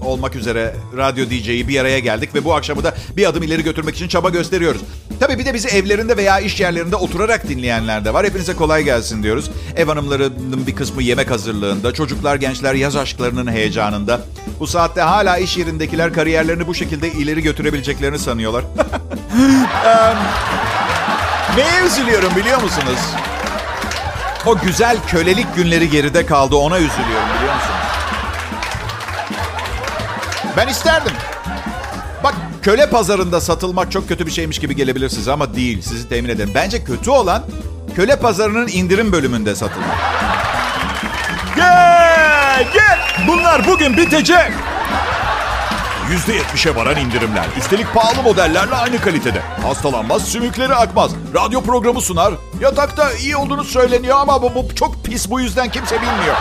olmak 0.05 0.35
üzere 0.35 0.75
radyo 0.97 1.29
DJ'yi 1.29 1.67
bir 1.67 1.79
araya 1.79 1.99
geldik. 1.99 2.35
Ve 2.35 2.45
bu 2.45 2.53
akşamı 2.53 2.83
da 2.83 2.95
bir 3.17 3.29
adım 3.29 3.43
ileri 3.43 3.63
götürmek 3.63 3.95
için 3.95 4.07
çaba 4.07 4.29
gösteriyoruz. 4.29 4.81
Tabii 5.19 5.39
bir 5.39 5.45
de 5.45 5.53
bizi 5.53 5.67
evlerinde 5.67 6.17
veya 6.17 6.39
iş 6.39 6.59
yerlerinde 6.59 6.95
oturarak 6.95 7.49
dinleyenler 7.49 8.05
de 8.05 8.13
var. 8.13 8.25
Hepinize 8.25 8.53
kolay 8.53 8.83
gelsin 8.83 9.23
diyoruz. 9.23 9.51
Ev 9.75 9.87
hanımlarının 9.87 10.67
bir 10.67 10.75
kısmı 10.75 11.03
yemek 11.03 11.31
hazırlığında. 11.31 11.93
Çocuklar, 11.93 12.35
gençler 12.35 12.73
yaz 12.73 12.95
aşklarının 12.95 13.51
heyecanında. 13.51 14.21
Bu 14.59 14.67
saatte 14.67 15.01
hala 15.01 15.37
iş 15.37 15.57
yerindekiler 15.57 16.13
kariyerlerini 16.13 16.67
bu 16.67 16.75
şekilde 16.75 17.11
ileri 17.11 17.41
götürebileceklerini 17.41 18.19
sanıyorlar. 18.19 18.63
Neye 21.57 21.85
üzülüyorum 21.85 22.35
biliyor 22.35 22.61
musunuz? 22.61 22.99
O 24.45 24.57
güzel 24.57 24.97
kölelik 25.07 25.55
günleri 25.55 25.89
geride 25.89 26.25
kaldı. 26.25 26.55
Ona 26.55 26.77
üzülüyorum 26.77 27.29
biliyor 27.37 27.55
musunuz? 27.55 27.79
Ben 30.57 30.67
isterdim. 30.67 31.11
Bak 32.23 32.35
köle 32.61 32.89
pazarında 32.89 33.41
satılmak 33.41 33.91
çok 33.91 34.07
kötü 34.07 34.25
bir 34.25 34.31
şeymiş 34.31 34.59
gibi 34.59 34.75
gelebilir 34.75 35.09
size 35.09 35.31
ama 35.31 35.55
değil. 35.55 35.81
Sizi 35.81 36.09
temin 36.09 36.29
ederim. 36.29 36.51
Bence 36.55 36.83
kötü 36.83 37.09
olan 37.09 37.43
köle 37.95 38.15
pazarının 38.15 38.67
indirim 38.67 39.11
bölümünde 39.11 39.55
satılmak. 39.55 39.97
Gel 41.55 42.67
gel. 42.73 42.99
Bunlar 43.27 43.67
bugün 43.67 43.97
bitecek. 43.97 44.51
%70'e 46.09 46.75
varan 46.75 46.97
indirimler. 46.97 47.45
Üstelik 47.57 47.93
pahalı 47.93 48.23
modellerle 48.23 48.75
aynı 48.75 49.01
kalitede. 49.01 49.39
Hastalanmaz, 49.39 50.27
sümükleri 50.27 50.75
akmaz. 50.75 51.11
Radyo 51.35 51.63
programı 51.63 52.01
sunar. 52.01 52.33
Yatakta 52.61 53.13
iyi 53.13 53.35
olduğunu 53.35 53.63
söyleniyor 53.63 54.17
ama 54.19 54.41
bu, 54.41 54.55
bu 54.55 54.75
çok 54.75 55.05
pis 55.05 55.29
bu 55.29 55.39
yüzden 55.39 55.69
kimse 55.69 55.95
bilmiyor. 55.95 56.35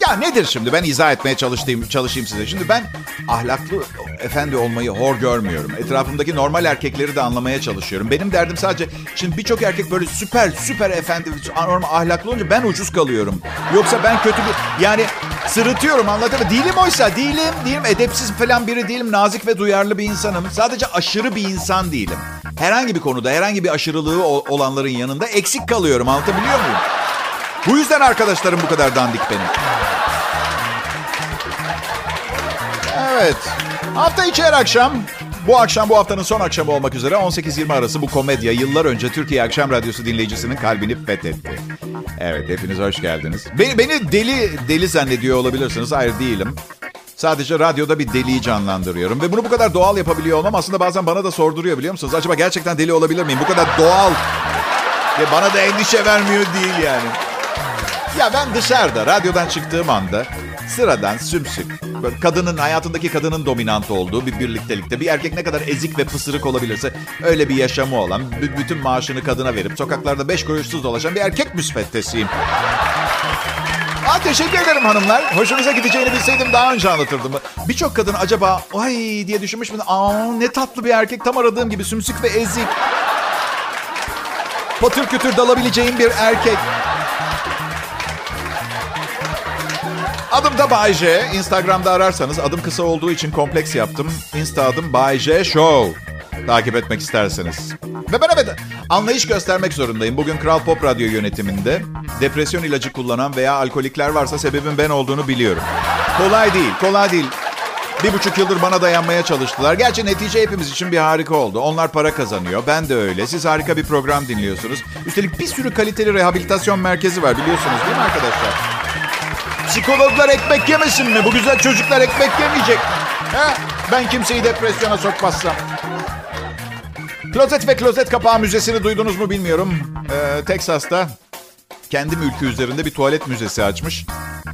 Ya 0.00 0.16
nedir 0.16 0.44
şimdi? 0.44 0.72
Ben 0.72 0.84
izah 0.84 1.12
etmeye 1.12 1.36
çalıştığım, 1.36 1.88
çalışayım 1.88 2.26
size. 2.28 2.46
Şimdi 2.46 2.68
ben 2.68 2.84
ahlaklı 3.28 3.82
efendi 4.22 4.56
olmayı 4.56 4.90
hor 4.90 5.16
görmüyorum. 5.16 5.70
Etrafımdaki 5.78 6.34
normal 6.34 6.64
erkekleri 6.64 7.16
de 7.16 7.20
anlamaya 7.20 7.60
çalışıyorum. 7.60 8.10
Benim 8.10 8.32
derdim 8.32 8.56
sadece... 8.56 8.88
Şimdi 9.16 9.36
birçok 9.36 9.62
erkek 9.62 9.90
böyle 9.90 10.06
süper 10.06 10.50
süper 10.50 10.90
efendi, 10.90 11.30
normal 11.56 11.88
ahlaklı 11.96 12.30
olunca 12.30 12.50
ben 12.50 12.62
ucuz 12.62 12.92
kalıyorum. 12.92 13.42
Yoksa 13.74 14.04
ben 14.04 14.22
kötü 14.22 14.38
bir... 14.38 14.84
Yani 14.84 15.04
sırıtıyorum 15.46 16.08
anladın 16.08 16.38
mı? 16.38 16.50
Değilim 16.50 16.74
oysa 16.76 17.16
değilim. 17.16 17.54
Değilim 17.64 17.86
edepsiz 17.86 18.32
falan 18.32 18.66
biri 18.66 18.88
değilim. 18.88 19.12
Nazik 19.12 19.46
ve 19.46 19.58
duyarlı 19.58 19.98
bir 19.98 20.04
insanım. 20.04 20.44
Sadece 20.52 20.86
aşırı 20.86 21.34
bir 21.34 21.42
insan 21.42 21.92
değilim. 21.92 22.18
Herhangi 22.58 22.94
bir 22.94 23.00
konuda 23.00 23.30
herhangi 23.30 23.64
bir 23.64 23.68
aşırılığı 23.68 24.24
olanların 24.24 24.88
yanında 24.88 25.26
eksik 25.26 25.68
kalıyorum. 25.68 26.08
Anlatabiliyor 26.08 26.60
muyum? 26.60 26.76
Bu 27.66 27.78
yüzden 27.78 28.00
arkadaşlarım 28.00 28.60
bu 28.62 28.68
kadar 28.68 28.94
dandik 28.94 29.20
benim. 29.30 29.42
Evet. 33.20 33.36
Hafta 34.00 34.24
içi 34.24 34.42
her 34.42 34.52
akşam 34.52 34.92
bu 35.46 35.58
akşam 35.58 35.88
bu 35.88 35.96
haftanın 35.96 36.22
son 36.22 36.40
akşamı 36.40 36.72
olmak 36.72 36.94
üzere 36.94 37.14
18-20 37.14 37.72
arası 37.72 38.02
bu 38.02 38.06
komedya 38.06 38.52
yıllar 38.52 38.84
önce 38.84 39.08
Türkiye 39.08 39.42
Akşam 39.42 39.70
Radyosu 39.70 40.04
dinleyicisinin 40.04 40.56
kalbini 40.56 41.04
fethetti. 41.04 41.60
Evet 42.20 42.48
hepiniz 42.48 42.78
hoş 42.78 43.00
geldiniz. 43.00 43.46
Beni, 43.58 43.78
beni 43.78 44.12
deli 44.12 44.68
deli 44.68 44.88
zannediyor 44.88 45.38
olabilirsiniz. 45.38 45.92
Hayır 45.92 46.18
değilim. 46.18 46.56
Sadece 47.16 47.58
radyoda 47.58 47.98
bir 47.98 48.12
deliyi 48.12 48.42
canlandırıyorum. 48.42 49.20
Ve 49.20 49.32
bunu 49.32 49.44
bu 49.44 49.48
kadar 49.48 49.74
doğal 49.74 49.96
yapabiliyor 49.96 50.38
olmam 50.38 50.54
aslında 50.54 50.80
bazen 50.80 51.06
bana 51.06 51.24
da 51.24 51.30
sorduruyor 51.30 51.78
biliyor 51.78 51.92
musunuz? 51.92 52.14
Acaba 52.14 52.34
gerçekten 52.34 52.78
deli 52.78 52.92
olabilir 52.92 53.24
miyim? 53.24 53.38
Bu 53.42 53.46
kadar 53.46 53.78
doğal. 53.78 54.10
Ve 55.20 55.24
bana 55.32 55.54
da 55.54 55.60
endişe 55.60 56.04
vermiyor 56.04 56.44
değil 56.54 56.84
yani. 56.84 57.08
Ya 58.18 58.30
ben 58.32 58.54
dışarıda 58.54 59.06
radyodan 59.06 59.48
çıktığım 59.48 59.90
anda 59.90 60.26
sıradan 60.76 61.16
sümsük 61.16 61.80
kadının 62.20 62.56
hayatındaki 62.56 63.08
kadının 63.08 63.46
dominant 63.46 63.90
olduğu 63.90 64.26
bir 64.26 64.38
birliktelikte 64.38 65.00
bir 65.00 65.06
erkek 65.06 65.34
ne 65.34 65.44
kadar 65.44 65.60
ezik 65.60 65.98
ve 65.98 66.04
pısırık 66.04 66.46
olabilirse 66.46 66.92
öyle 67.22 67.48
bir 67.48 67.54
yaşamı 67.54 67.96
olan 67.96 68.22
bütün 68.58 68.78
maaşını 68.78 69.24
kadına 69.24 69.54
verip 69.54 69.78
sokaklarda 69.78 70.28
beş 70.28 70.44
kuruşsuz 70.44 70.84
dolaşan 70.84 71.14
bir 71.14 71.20
erkek 71.20 71.54
müsveddesiyim. 71.54 72.28
Aa, 74.08 74.18
teşekkür 74.18 74.58
ederim 74.58 74.84
hanımlar. 74.84 75.36
Hoşunuza 75.36 75.72
gideceğini 75.72 76.12
bilseydim 76.12 76.52
daha 76.52 76.72
önce 76.72 76.90
anlatırdım. 76.90 77.32
Birçok 77.68 77.96
kadın 77.96 78.14
acaba 78.14 78.62
ay 78.74 78.94
diye 79.26 79.42
düşünmüş 79.42 79.72
mü? 79.72 79.78
Aa 79.86 80.24
ne 80.24 80.52
tatlı 80.52 80.84
bir 80.84 80.90
erkek 80.90 81.24
tam 81.24 81.38
aradığım 81.38 81.70
gibi 81.70 81.84
sümsük 81.84 82.22
ve 82.22 82.28
ezik. 82.28 82.66
Patır 84.80 85.06
kütür 85.06 85.36
dalabileceğim 85.36 85.98
bir 85.98 86.10
erkek. 86.18 86.58
Adım 90.30 90.58
da 90.58 90.70
Bay. 90.70 90.94
Instagram'da 91.34 91.92
ararsanız 91.92 92.38
adım 92.38 92.62
kısa 92.62 92.82
olduğu 92.82 93.10
için 93.10 93.30
kompleks 93.30 93.74
yaptım. 93.74 94.12
Insta 94.34 94.64
adım 94.64 94.92
Bay 94.92 95.18
Show. 95.44 96.00
Takip 96.46 96.76
etmek 96.76 97.00
isterseniz. 97.00 97.72
Ve 98.12 98.20
ben 98.20 98.28
evet 98.34 98.48
anlayış 98.88 99.26
göstermek 99.26 99.72
zorundayım. 99.72 100.16
Bugün 100.16 100.36
Kral 100.36 100.58
Pop 100.58 100.84
Radyo 100.84 101.06
yönetiminde 101.06 101.82
depresyon 102.20 102.62
ilacı 102.62 102.92
kullanan 102.92 103.36
veya 103.36 103.52
alkolikler 103.54 104.08
varsa 104.08 104.38
sebebin 104.38 104.78
ben 104.78 104.90
olduğunu 104.90 105.28
biliyorum. 105.28 105.62
Kolay 106.18 106.54
değil, 106.54 106.72
kolay 106.80 107.10
değil. 107.10 107.26
Bir 108.04 108.12
buçuk 108.12 108.38
yıldır 108.38 108.62
bana 108.62 108.82
dayanmaya 108.82 109.22
çalıştılar. 109.22 109.74
Gerçi 109.74 110.06
netice 110.06 110.42
hepimiz 110.42 110.70
için 110.70 110.92
bir 110.92 110.98
harika 110.98 111.34
oldu. 111.34 111.60
Onlar 111.60 111.92
para 111.92 112.14
kazanıyor. 112.14 112.62
Ben 112.66 112.88
de 112.88 112.94
öyle. 112.94 113.26
Siz 113.26 113.44
harika 113.44 113.76
bir 113.76 113.84
program 113.84 114.28
dinliyorsunuz. 114.28 114.82
Üstelik 115.06 115.38
bir 115.38 115.46
sürü 115.46 115.74
kaliteli 115.74 116.14
rehabilitasyon 116.14 116.78
merkezi 116.78 117.22
var 117.22 117.36
biliyorsunuz 117.38 117.80
değil 117.86 117.96
mi 117.96 118.02
arkadaşlar? 118.02 118.79
Psikologlar 119.70 120.28
ekmek 120.28 120.68
yemesin 120.68 121.10
mi? 121.10 121.24
Bu 121.24 121.30
güzel 121.30 121.58
çocuklar 121.58 122.00
ekmek 122.00 122.30
yemeyecek 122.40 122.78
mi? 122.78 122.84
He? 123.32 123.54
Ben 123.92 124.08
kimseyi 124.08 124.44
depresyona 124.44 124.98
sokmazsam. 124.98 125.54
Klozet 127.32 127.68
ve 127.68 127.76
Klozet 127.76 128.10
Kapağı 128.10 128.38
Müzesi'ni 128.38 128.84
duydunuz 128.84 129.16
mu 129.18 129.30
bilmiyorum. 129.30 129.74
Ee, 130.12 130.44
Texas'ta 130.44 131.08
kendi 131.90 132.16
mülkü 132.16 132.46
üzerinde 132.46 132.84
bir 132.84 132.90
tuvalet 132.90 133.26
müzesi 133.28 133.64
açmış. 133.64 134.06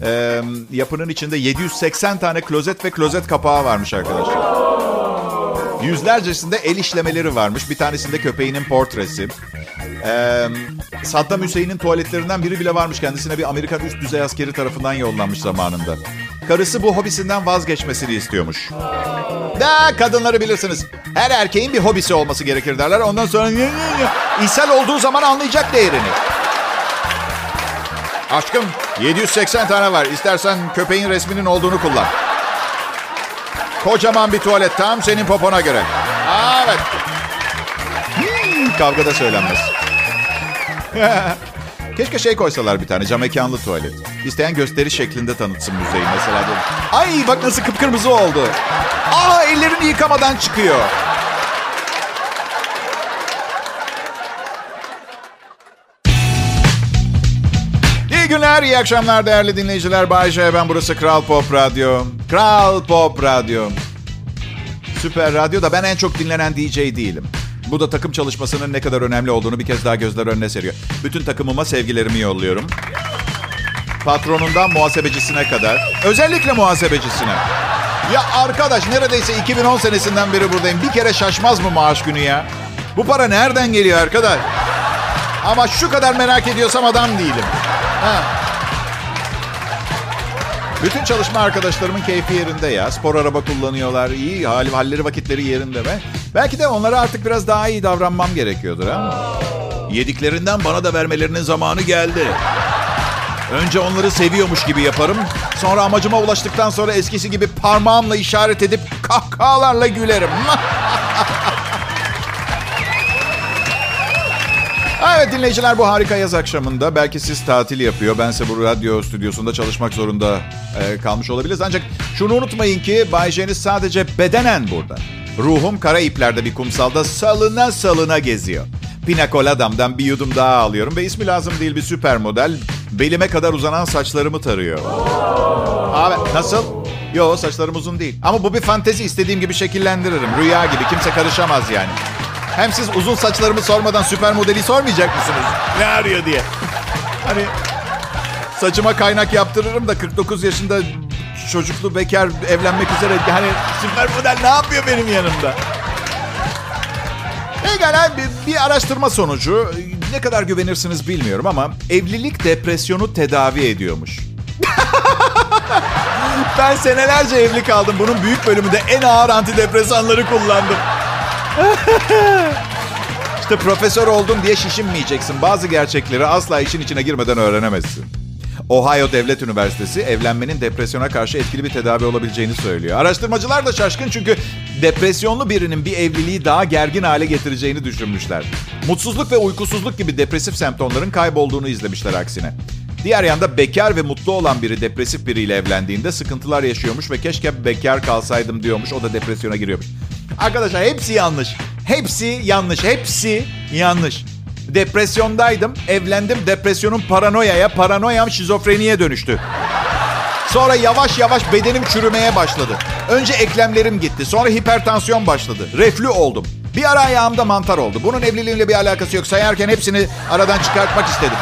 Ee, 0.03 0.43
yapının 0.71 1.09
içinde 1.09 1.37
780 1.37 2.19
tane 2.19 2.41
klozet 2.41 2.85
ve 2.85 2.91
klozet 2.91 3.27
kapağı 3.27 3.65
varmış 3.65 3.95
arkadaşlar. 3.95 4.66
Yüzlercesinde 5.83 6.57
el 6.57 6.77
işlemeleri 6.77 7.35
varmış. 7.35 7.71
Bir 7.71 7.77
tanesinde 7.77 8.19
köpeğinin 8.19 8.65
portresi. 8.65 9.29
Ee, 10.07 10.49
Saddam 11.05 11.43
Hüseyin'in 11.43 11.79
tuvaletlerinden 11.79 12.43
biri 12.43 12.61
bile 12.61 12.75
varmış. 12.75 13.01
Kendisine 13.01 13.39
bir 13.39 13.49
Amerikan 13.49 13.81
üst 13.81 14.01
düzey 14.01 14.21
askeri 14.23 14.53
tarafından 14.53 14.93
yollanmış 14.93 15.41
zamanında. 15.41 15.97
Karısı 16.49 16.83
bu 16.83 16.97
hobisinden 16.97 17.47
vazgeçmesini 17.47 18.15
istiyormuş. 18.15 18.71
Da 19.61 19.97
kadınları 19.99 20.41
bilirsiniz. 20.41 20.87
Her 21.15 21.31
erkeğin 21.31 21.73
bir 21.73 21.79
hobisi 21.79 22.15
olması 22.15 22.45
gerekir 22.45 22.79
derler. 22.79 23.01
Ondan 23.01 23.27
sonra 23.27 23.51
ishal 24.45 24.71
olduğu 24.71 24.99
zaman 24.99 25.23
anlayacak 25.23 25.73
değerini. 25.73 26.09
Aşkım 28.31 28.65
780 29.01 29.69
tane 29.69 29.93
var. 29.93 30.07
İstersen 30.07 30.59
köpeğin 30.75 31.11
resminin 31.11 31.45
olduğunu 31.45 31.81
kullan. 31.81 32.07
Kocaman 33.87 34.33
bir 34.33 34.39
tuvalet 34.39 34.77
tam 34.77 35.03
senin 35.03 35.27
popona 35.27 35.61
göre. 35.61 35.83
Evet. 36.65 36.79
Hmm, 38.17 38.79
kavgada 38.79 39.15
söylenmez. 39.15 39.59
Keşke 41.97 42.19
şey 42.19 42.37
koysalar 42.37 42.81
bir 42.81 42.87
tane 42.87 43.07
cam 43.07 43.21
mekanlı 43.21 43.59
tuvalet. 43.59 43.93
İsteyen 44.25 44.55
gösteri 44.55 44.91
şeklinde 44.91 45.35
tanıtsın 45.35 45.75
müzeyi 45.75 46.05
mesela. 46.17 46.45
Ay 46.93 47.09
bak 47.29 47.43
nasıl 47.43 47.63
kıpkırmızı 47.63 48.15
oldu. 48.15 48.49
Aa 49.13 49.43
ellerini 49.43 49.87
yıkamadan 49.87 50.37
çıkıyor. 50.37 50.81
Günler, 58.57 58.69
iyi 58.69 58.79
akşamlar 58.79 59.27
değerli 59.27 59.57
dinleyiciler. 59.57 60.11
Bay 60.11 60.31
J, 60.31 60.55
ben 60.55 60.69
burası 60.69 60.97
Kral 60.97 61.23
Pop 61.23 61.53
Radyo. 61.53 62.05
Kral 62.31 62.85
Pop 62.85 63.23
Radyo. 63.23 63.69
Süper 65.03 65.35
Radyo 65.35 65.63
da 65.63 65.73
ben 65.73 65.85
en 65.85 65.97
çok 65.97 66.19
dinlenen 66.19 66.57
DJ 66.57 66.77
değilim. 66.77 67.25
Bu 67.71 67.81
da 67.81 67.91
takım 67.91 68.13
çalışmasının 68.13 68.73
ne 68.73 68.81
kadar 68.81 69.03
önemli 69.03 69.31
olduğunu 69.31 69.59
bir 69.59 69.67
kez 69.67 69.85
daha 69.85 69.95
gözler 69.95 70.27
önüne 70.27 70.49
seriyor. 70.49 70.75
Bütün 71.05 71.25
takımıma 71.25 71.65
sevgilerimi 71.65 72.19
yolluyorum. 72.19 72.67
Patronundan 74.05 74.71
muhasebecisine 74.71 75.49
kadar. 75.49 75.95
Özellikle 76.05 76.53
muhasebecisine. 76.53 77.35
Ya 78.13 78.23
arkadaş 78.35 78.89
neredeyse 78.89 79.39
2010 79.39 79.79
senesinden 79.79 80.33
beri 80.33 80.53
buradayım. 80.53 80.83
Bir 80.83 80.93
kere 80.93 81.13
şaşmaz 81.13 81.61
mı 81.61 81.71
maaş 81.71 82.03
günü 82.03 82.19
ya? 82.19 82.47
Bu 82.97 83.07
para 83.07 83.29
nereden 83.29 83.73
geliyor 83.73 83.99
arkadaş? 83.99 84.39
Ama 85.45 85.69
şu 85.69 85.91
kadar 85.91 86.15
merak 86.15 86.49
ediyorsam 86.49 86.85
adam 86.85 87.19
değilim. 87.19 87.45
Ha. 88.01 88.36
Bütün 90.83 91.05
çalışma 91.05 91.41
arkadaşlarımın 91.41 92.01
keyfi 92.01 92.35
yerinde 92.35 92.67
ya. 92.67 92.91
Spor 92.91 93.15
araba 93.15 93.41
kullanıyorlar. 93.41 94.11
iyi 94.11 94.47
hal, 94.47 94.67
halleri 94.69 95.05
vakitleri 95.05 95.43
yerinde 95.45 95.85
ve 95.85 95.99
belki 96.35 96.59
de 96.59 96.69
onlara 96.69 97.01
artık 97.01 97.27
biraz 97.27 97.47
daha 97.47 97.69
iyi 97.69 97.83
davranmam 97.83 98.35
gerekiyordur 98.35 98.89
ha. 98.89 99.15
Yediklerinden 99.91 100.65
bana 100.65 100.85
da 100.85 100.95
vermelerinin 100.95 101.43
zamanı 101.43 101.81
geldi. 101.83 102.27
Önce 103.53 103.81
onları 103.81 104.11
seviyormuş 104.11 104.65
gibi 104.65 104.83
yaparım. 104.83 105.17
Sonra 105.57 105.83
amacıma 105.83 106.19
ulaştıktan 106.21 106.71
sonra 106.71 106.93
eskisi 106.93 107.31
gibi 107.31 107.47
parmağımla 107.47 108.17
işaret 108.17 108.63
edip 108.63 108.81
kahkahalarla 109.03 109.87
gülerim. 109.87 110.31
Evet 115.17 115.33
dinleyiciler 115.33 115.79
bu 115.79 115.87
harika 115.87 116.17
yaz 116.17 116.35
akşamında 116.35 116.95
belki 116.95 117.21
siz 117.21 117.45
tatil 117.45 117.81
yapıyor. 117.81 118.19
Bense 118.19 118.49
bu 118.49 118.63
radyo 118.63 119.03
stüdyosunda 119.03 119.53
çalışmak 119.53 119.95
zorunda 119.95 120.41
e, 120.81 120.99
kalmış 120.99 121.31
olabiliriz. 121.31 121.61
Ancak 121.61 121.83
şunu 122.15 122.35
unutmayın 122.35 122.81
ki 122.81 123.07
Bay 123.13 123.31
J'niz 123.31 123.63
sadece 123.63 124.07
bedenen 124.19 124.71
burada. 124.71 124.97
Ruhum 125.39 125.81
kara 125.81 126.01
iplerde 126.01 126.45
bir 126.45 126.55
kumsalda 126.55 127.05
salına 127.05 127.73
salına 127.73 128.19
geziyor. 128.19 128.67
Pina 129.07 129.31
Colada'mdan 129.31 129.99
bir 129.99 130.05
yudum 130.05 130.35
daha 130.37 130.57
alıyorum 130.57 130.97
ve 130.97 131.05
ismi 131.05 131.27
lazım 131.27 131.53
değil 131.61 131.77
bir 131.77 131.83
süper 131.83 132.17
model. 132.17 132.59
Belime 132.91 133.29
kadar 133.29 133.53
uzanan 133.53 133.85
saçlarımı 133.85 134.41
tarıyor. 134.41 134.79
Abi 135.95 136.35
nasıl? 136.35 136.65
Yo 137.15 137.37
saçlarım 137.37 137.77
uzun 137.77 137.99
değil. 137.99 138.19
Ama 138.23 138.43
bu 138.43 138.55
bir 138.55 138.61
fantezi 138.61 139.05
istediğim 139.05 139.41
gibi 139.41 139.55
şekillendiririm. 139.55 140.31
Rüya 140.41 140.67
gibi 140.67 140.85
kimse 140.91 141.11
karışamaz 141.11 141.71
yani. 141.71 141.91
Hem 142.57 142.73
siz 142.73 142.89
uzun 142.97 143.15
saçlarımı 143.15 143.63
sormadan 143.63 144.03
süper 144.03 144.33
modeli 144.33 144.63
sormayacak 144.63 145.17
mısınız? 145.17 145.45
Ne 145.79 145.87
arıyor 145.87 146.25
diye. 146.25 146.41
Hani 147.27 147.43
saçıma 148.61 148.97
kaynak 148.97 149.33
yaptırırım 149.33 149.89
da 149.89 149.99
49 149.99 150.45
yaşında 150.45 150.79
çocuklu 151.53 151.95
bekar 151.95 152.29
evlenmek 152.49 152.89
üzere. 152.97 153.17
Hani 153.17 153.47
süper 153.83 154.09
model 154.17 154.37
ne 154.43 154.49
yapıyor 154.49 154.85
benim 154.87 155.13
yanımda? 155.13 155.55
Pekala 157.63 158.11
bir, 158.17 158.53
bir 158.53 158.67
araştırma 158.67 159.11
sonucu 159.11 159.75
ne 160.13 160.21
kadar 160.21 160.43
güvenirsiniz 160.43 161.09
bilmiyorum 161.09 161.47
ama 161.47 161.71
evlilik 161.91 162.45
depresyonu 162.45 163.15
tedavi 163.15 163.67
ediyormuş. 163.67 164.19
ben 166.59 166.77
senelerce 166.77 167.37
evli 167.37 167.63
kaldım. 167.63 167.97
Bunun 167.99 168.23
büyük 168.23 168.47
bölümünde 168.47 168.83
en 168.89 169.03
ağır 169.03 169.31
antidepresanları 169.31 170.27
kullandım. 170.27 170.77
işte 173.41 173.57
profesör 173.57 174.07
oldum 174.07 174.39
diye 174.43 174.57
şişinmeyeceksin. 174.57 175.43
Bazı 175.43 175.67
gerçekleri 175.67 176.27
asla 176.27 176.61
işin 176.61 176.81
içine 176.81 177.03
girmeden 177.03 177.39
öğrenemezsin. 177.39 178.05
Ohio 178.69 179.13
Devlet 179.13 179.43
Üniversitesi 179.43 180.01
evlenmenin 180.01 180.61
depresyona 180.61 181.09
karşı 181.09 181.39
etkili 181.39 181.65
bir 181.65 181.71
tedavi 181.71 182.05
olabileceğini 182.05 182.55
söylüyor. 182.55 182.99
Araştırmacılar 182.99 183.67
da 183.67 183.73
şaşkın 183.73 184.09
çünkü 184.11 184.37
depresyonlu 184.83 185.51
birinin 185.51 185.85
bir 185.85 185.93
evliliği 185.93 186.45
daha 186.45 186.65
gergin 186.65 187.03
hale 187.03 187.27
getireceğini 187.27 187.85
düşünmüşler. 187.85 188.45
Mutsuzluk 188.89 189.33
ve 189.33 189.37
uykusuzluk 189.37 189.99
gibi 189.99 190.19
depresif 190.19 190.57
semptomların 190.57 191.11
kaybolduğunu 191.11 191.69
izlemişler 191.69 192.15
aksine. 192.15 192.53
Diğer 193.05 193.25
yanda 193.25 193.57
bekar 193.57 193.97
ve 193.97 194.03
mutlu 194.03 194.33
olan 194.33 194.63
biri 194.63 194.81
depresif 194.81 195.27
biriyle 195.27 195.57
evlendiğinde 195.57 196.13
sıkıntılar 196.13 196.63
yaşıyormuş 196.63 197.11
ve 197.11 197.21
keşke 197.21 197.65
bekar 197.65 198.03
kalsaydım 198.03 198.63
diyormuş. 198.63 198.93
O 198.93 199.03
da 199.03 199.13
depresyona 199.13 199.57
giriyormuş. 199.57 199.87
Arkadaşlar 200.39 200.85
hepsi 200.85 201.13
yanlış. 201.13 201.57
Hepsi 201.85 202.41
yanlış. 202.45 202.85
Hepsi 202.85 203.45
yanlış. 203.73 204.25
Depresyondaydım, 204.69 205.75
evlendim. 205.89 206.39
Depresyonun 206.47 207.03
paranoyaya, 207.09 207.69
paranoyam 207.69 208.31
şizofreniye 208.31 208.99
dönüştü. 208.99 209.41
Sonra 210.49 210.75
yavaş 210.75 211.19
yavaş 211.19 211.53
bedenim 211.53 211.85
çürümeye 211.85 212.37
başladı. 212.37 212.79
Önce 213.11 213.33
eklemlerim 213.33 214.01
gitti. 214.01 214.25
Sonra 214.25 214.49
hipertansiyon 214.49 215.27
başladı. 215.27 215.69
Reflü 215.77 216.09
oldum. 216.09 216.47
Bir 216.77 216.93
ara 216.93 217.01
ayağımda 217.01 217.45
mantar 217.45 217.79
oldu. 217.79 218.01
Bunun 218.05 218.23
evliliğimle 218.23 218.69
bir 218.69 218.75
alakası 218.75 219.17
yok. 219.17 219.27
Sayarken 219.27 219.69
hepsini 219.69 220.07
aradan 220.31 220.59
çıkartmak 220.59 221.09
istedim. 221.09 221.39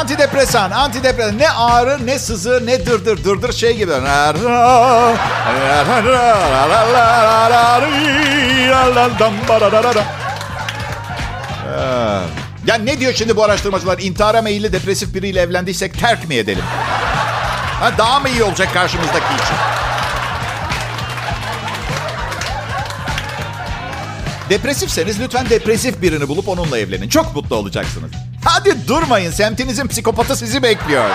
Antidepresan, 0.00 0.70
antidepresan. 0.70 1.38
Ne 1.38 1.50
ağrı, 1.50 2.06
ne 2.06 2.18
sızı, 2.18 2.66
ne 2.66 2.86
dırdır. 2.86 3.24
Dırdır 3.24 3.52
şey 3.52 3.76
gibi. 3.76 3.92
Ya 12.66 12.74
ne 12.74 13.00
diyor 13.00 13.12
şimdi 13.12 13.36
bu 13.36 13.44
araştırmacılar? 13.44 13.98
İntihara 13.98 14.42
meyilli 14.42 14.72
depresif 14.72 15.14
biriyle 15.14 15.40
evlendiysek 15.40 15.98
terk 15.98 16.28
mi 16.28 16.34
edelim? 16.34 16.64
Ha, 17.80 17.92
daha 17.98 18.20
mı 18.20 18.28
iyi 18.28 18.42
olacak 18.42 18.74
karşımızdaki 18.74 19.34
için? 19.34 19.56
Depresifseniz 24.50 25.20
lütfen 25.20 25.50
depresif 25.50 26.02
birini 26.02 26.28
bulup 26.28 26.48
onunla 26.48 26.78
evlenin. 26.78 27.08
Çok 27.08 27.36
mutlu 27.36 27.56
olacaksınız. 27.56 28.29
Hadi 28.44 28.88
durmayın. 28.88 29.30
Semtinizin 29.30 29.86
psikopatı 29.86 30.36
sizi 30.36 30.62
bekliyor. 30.62 31.10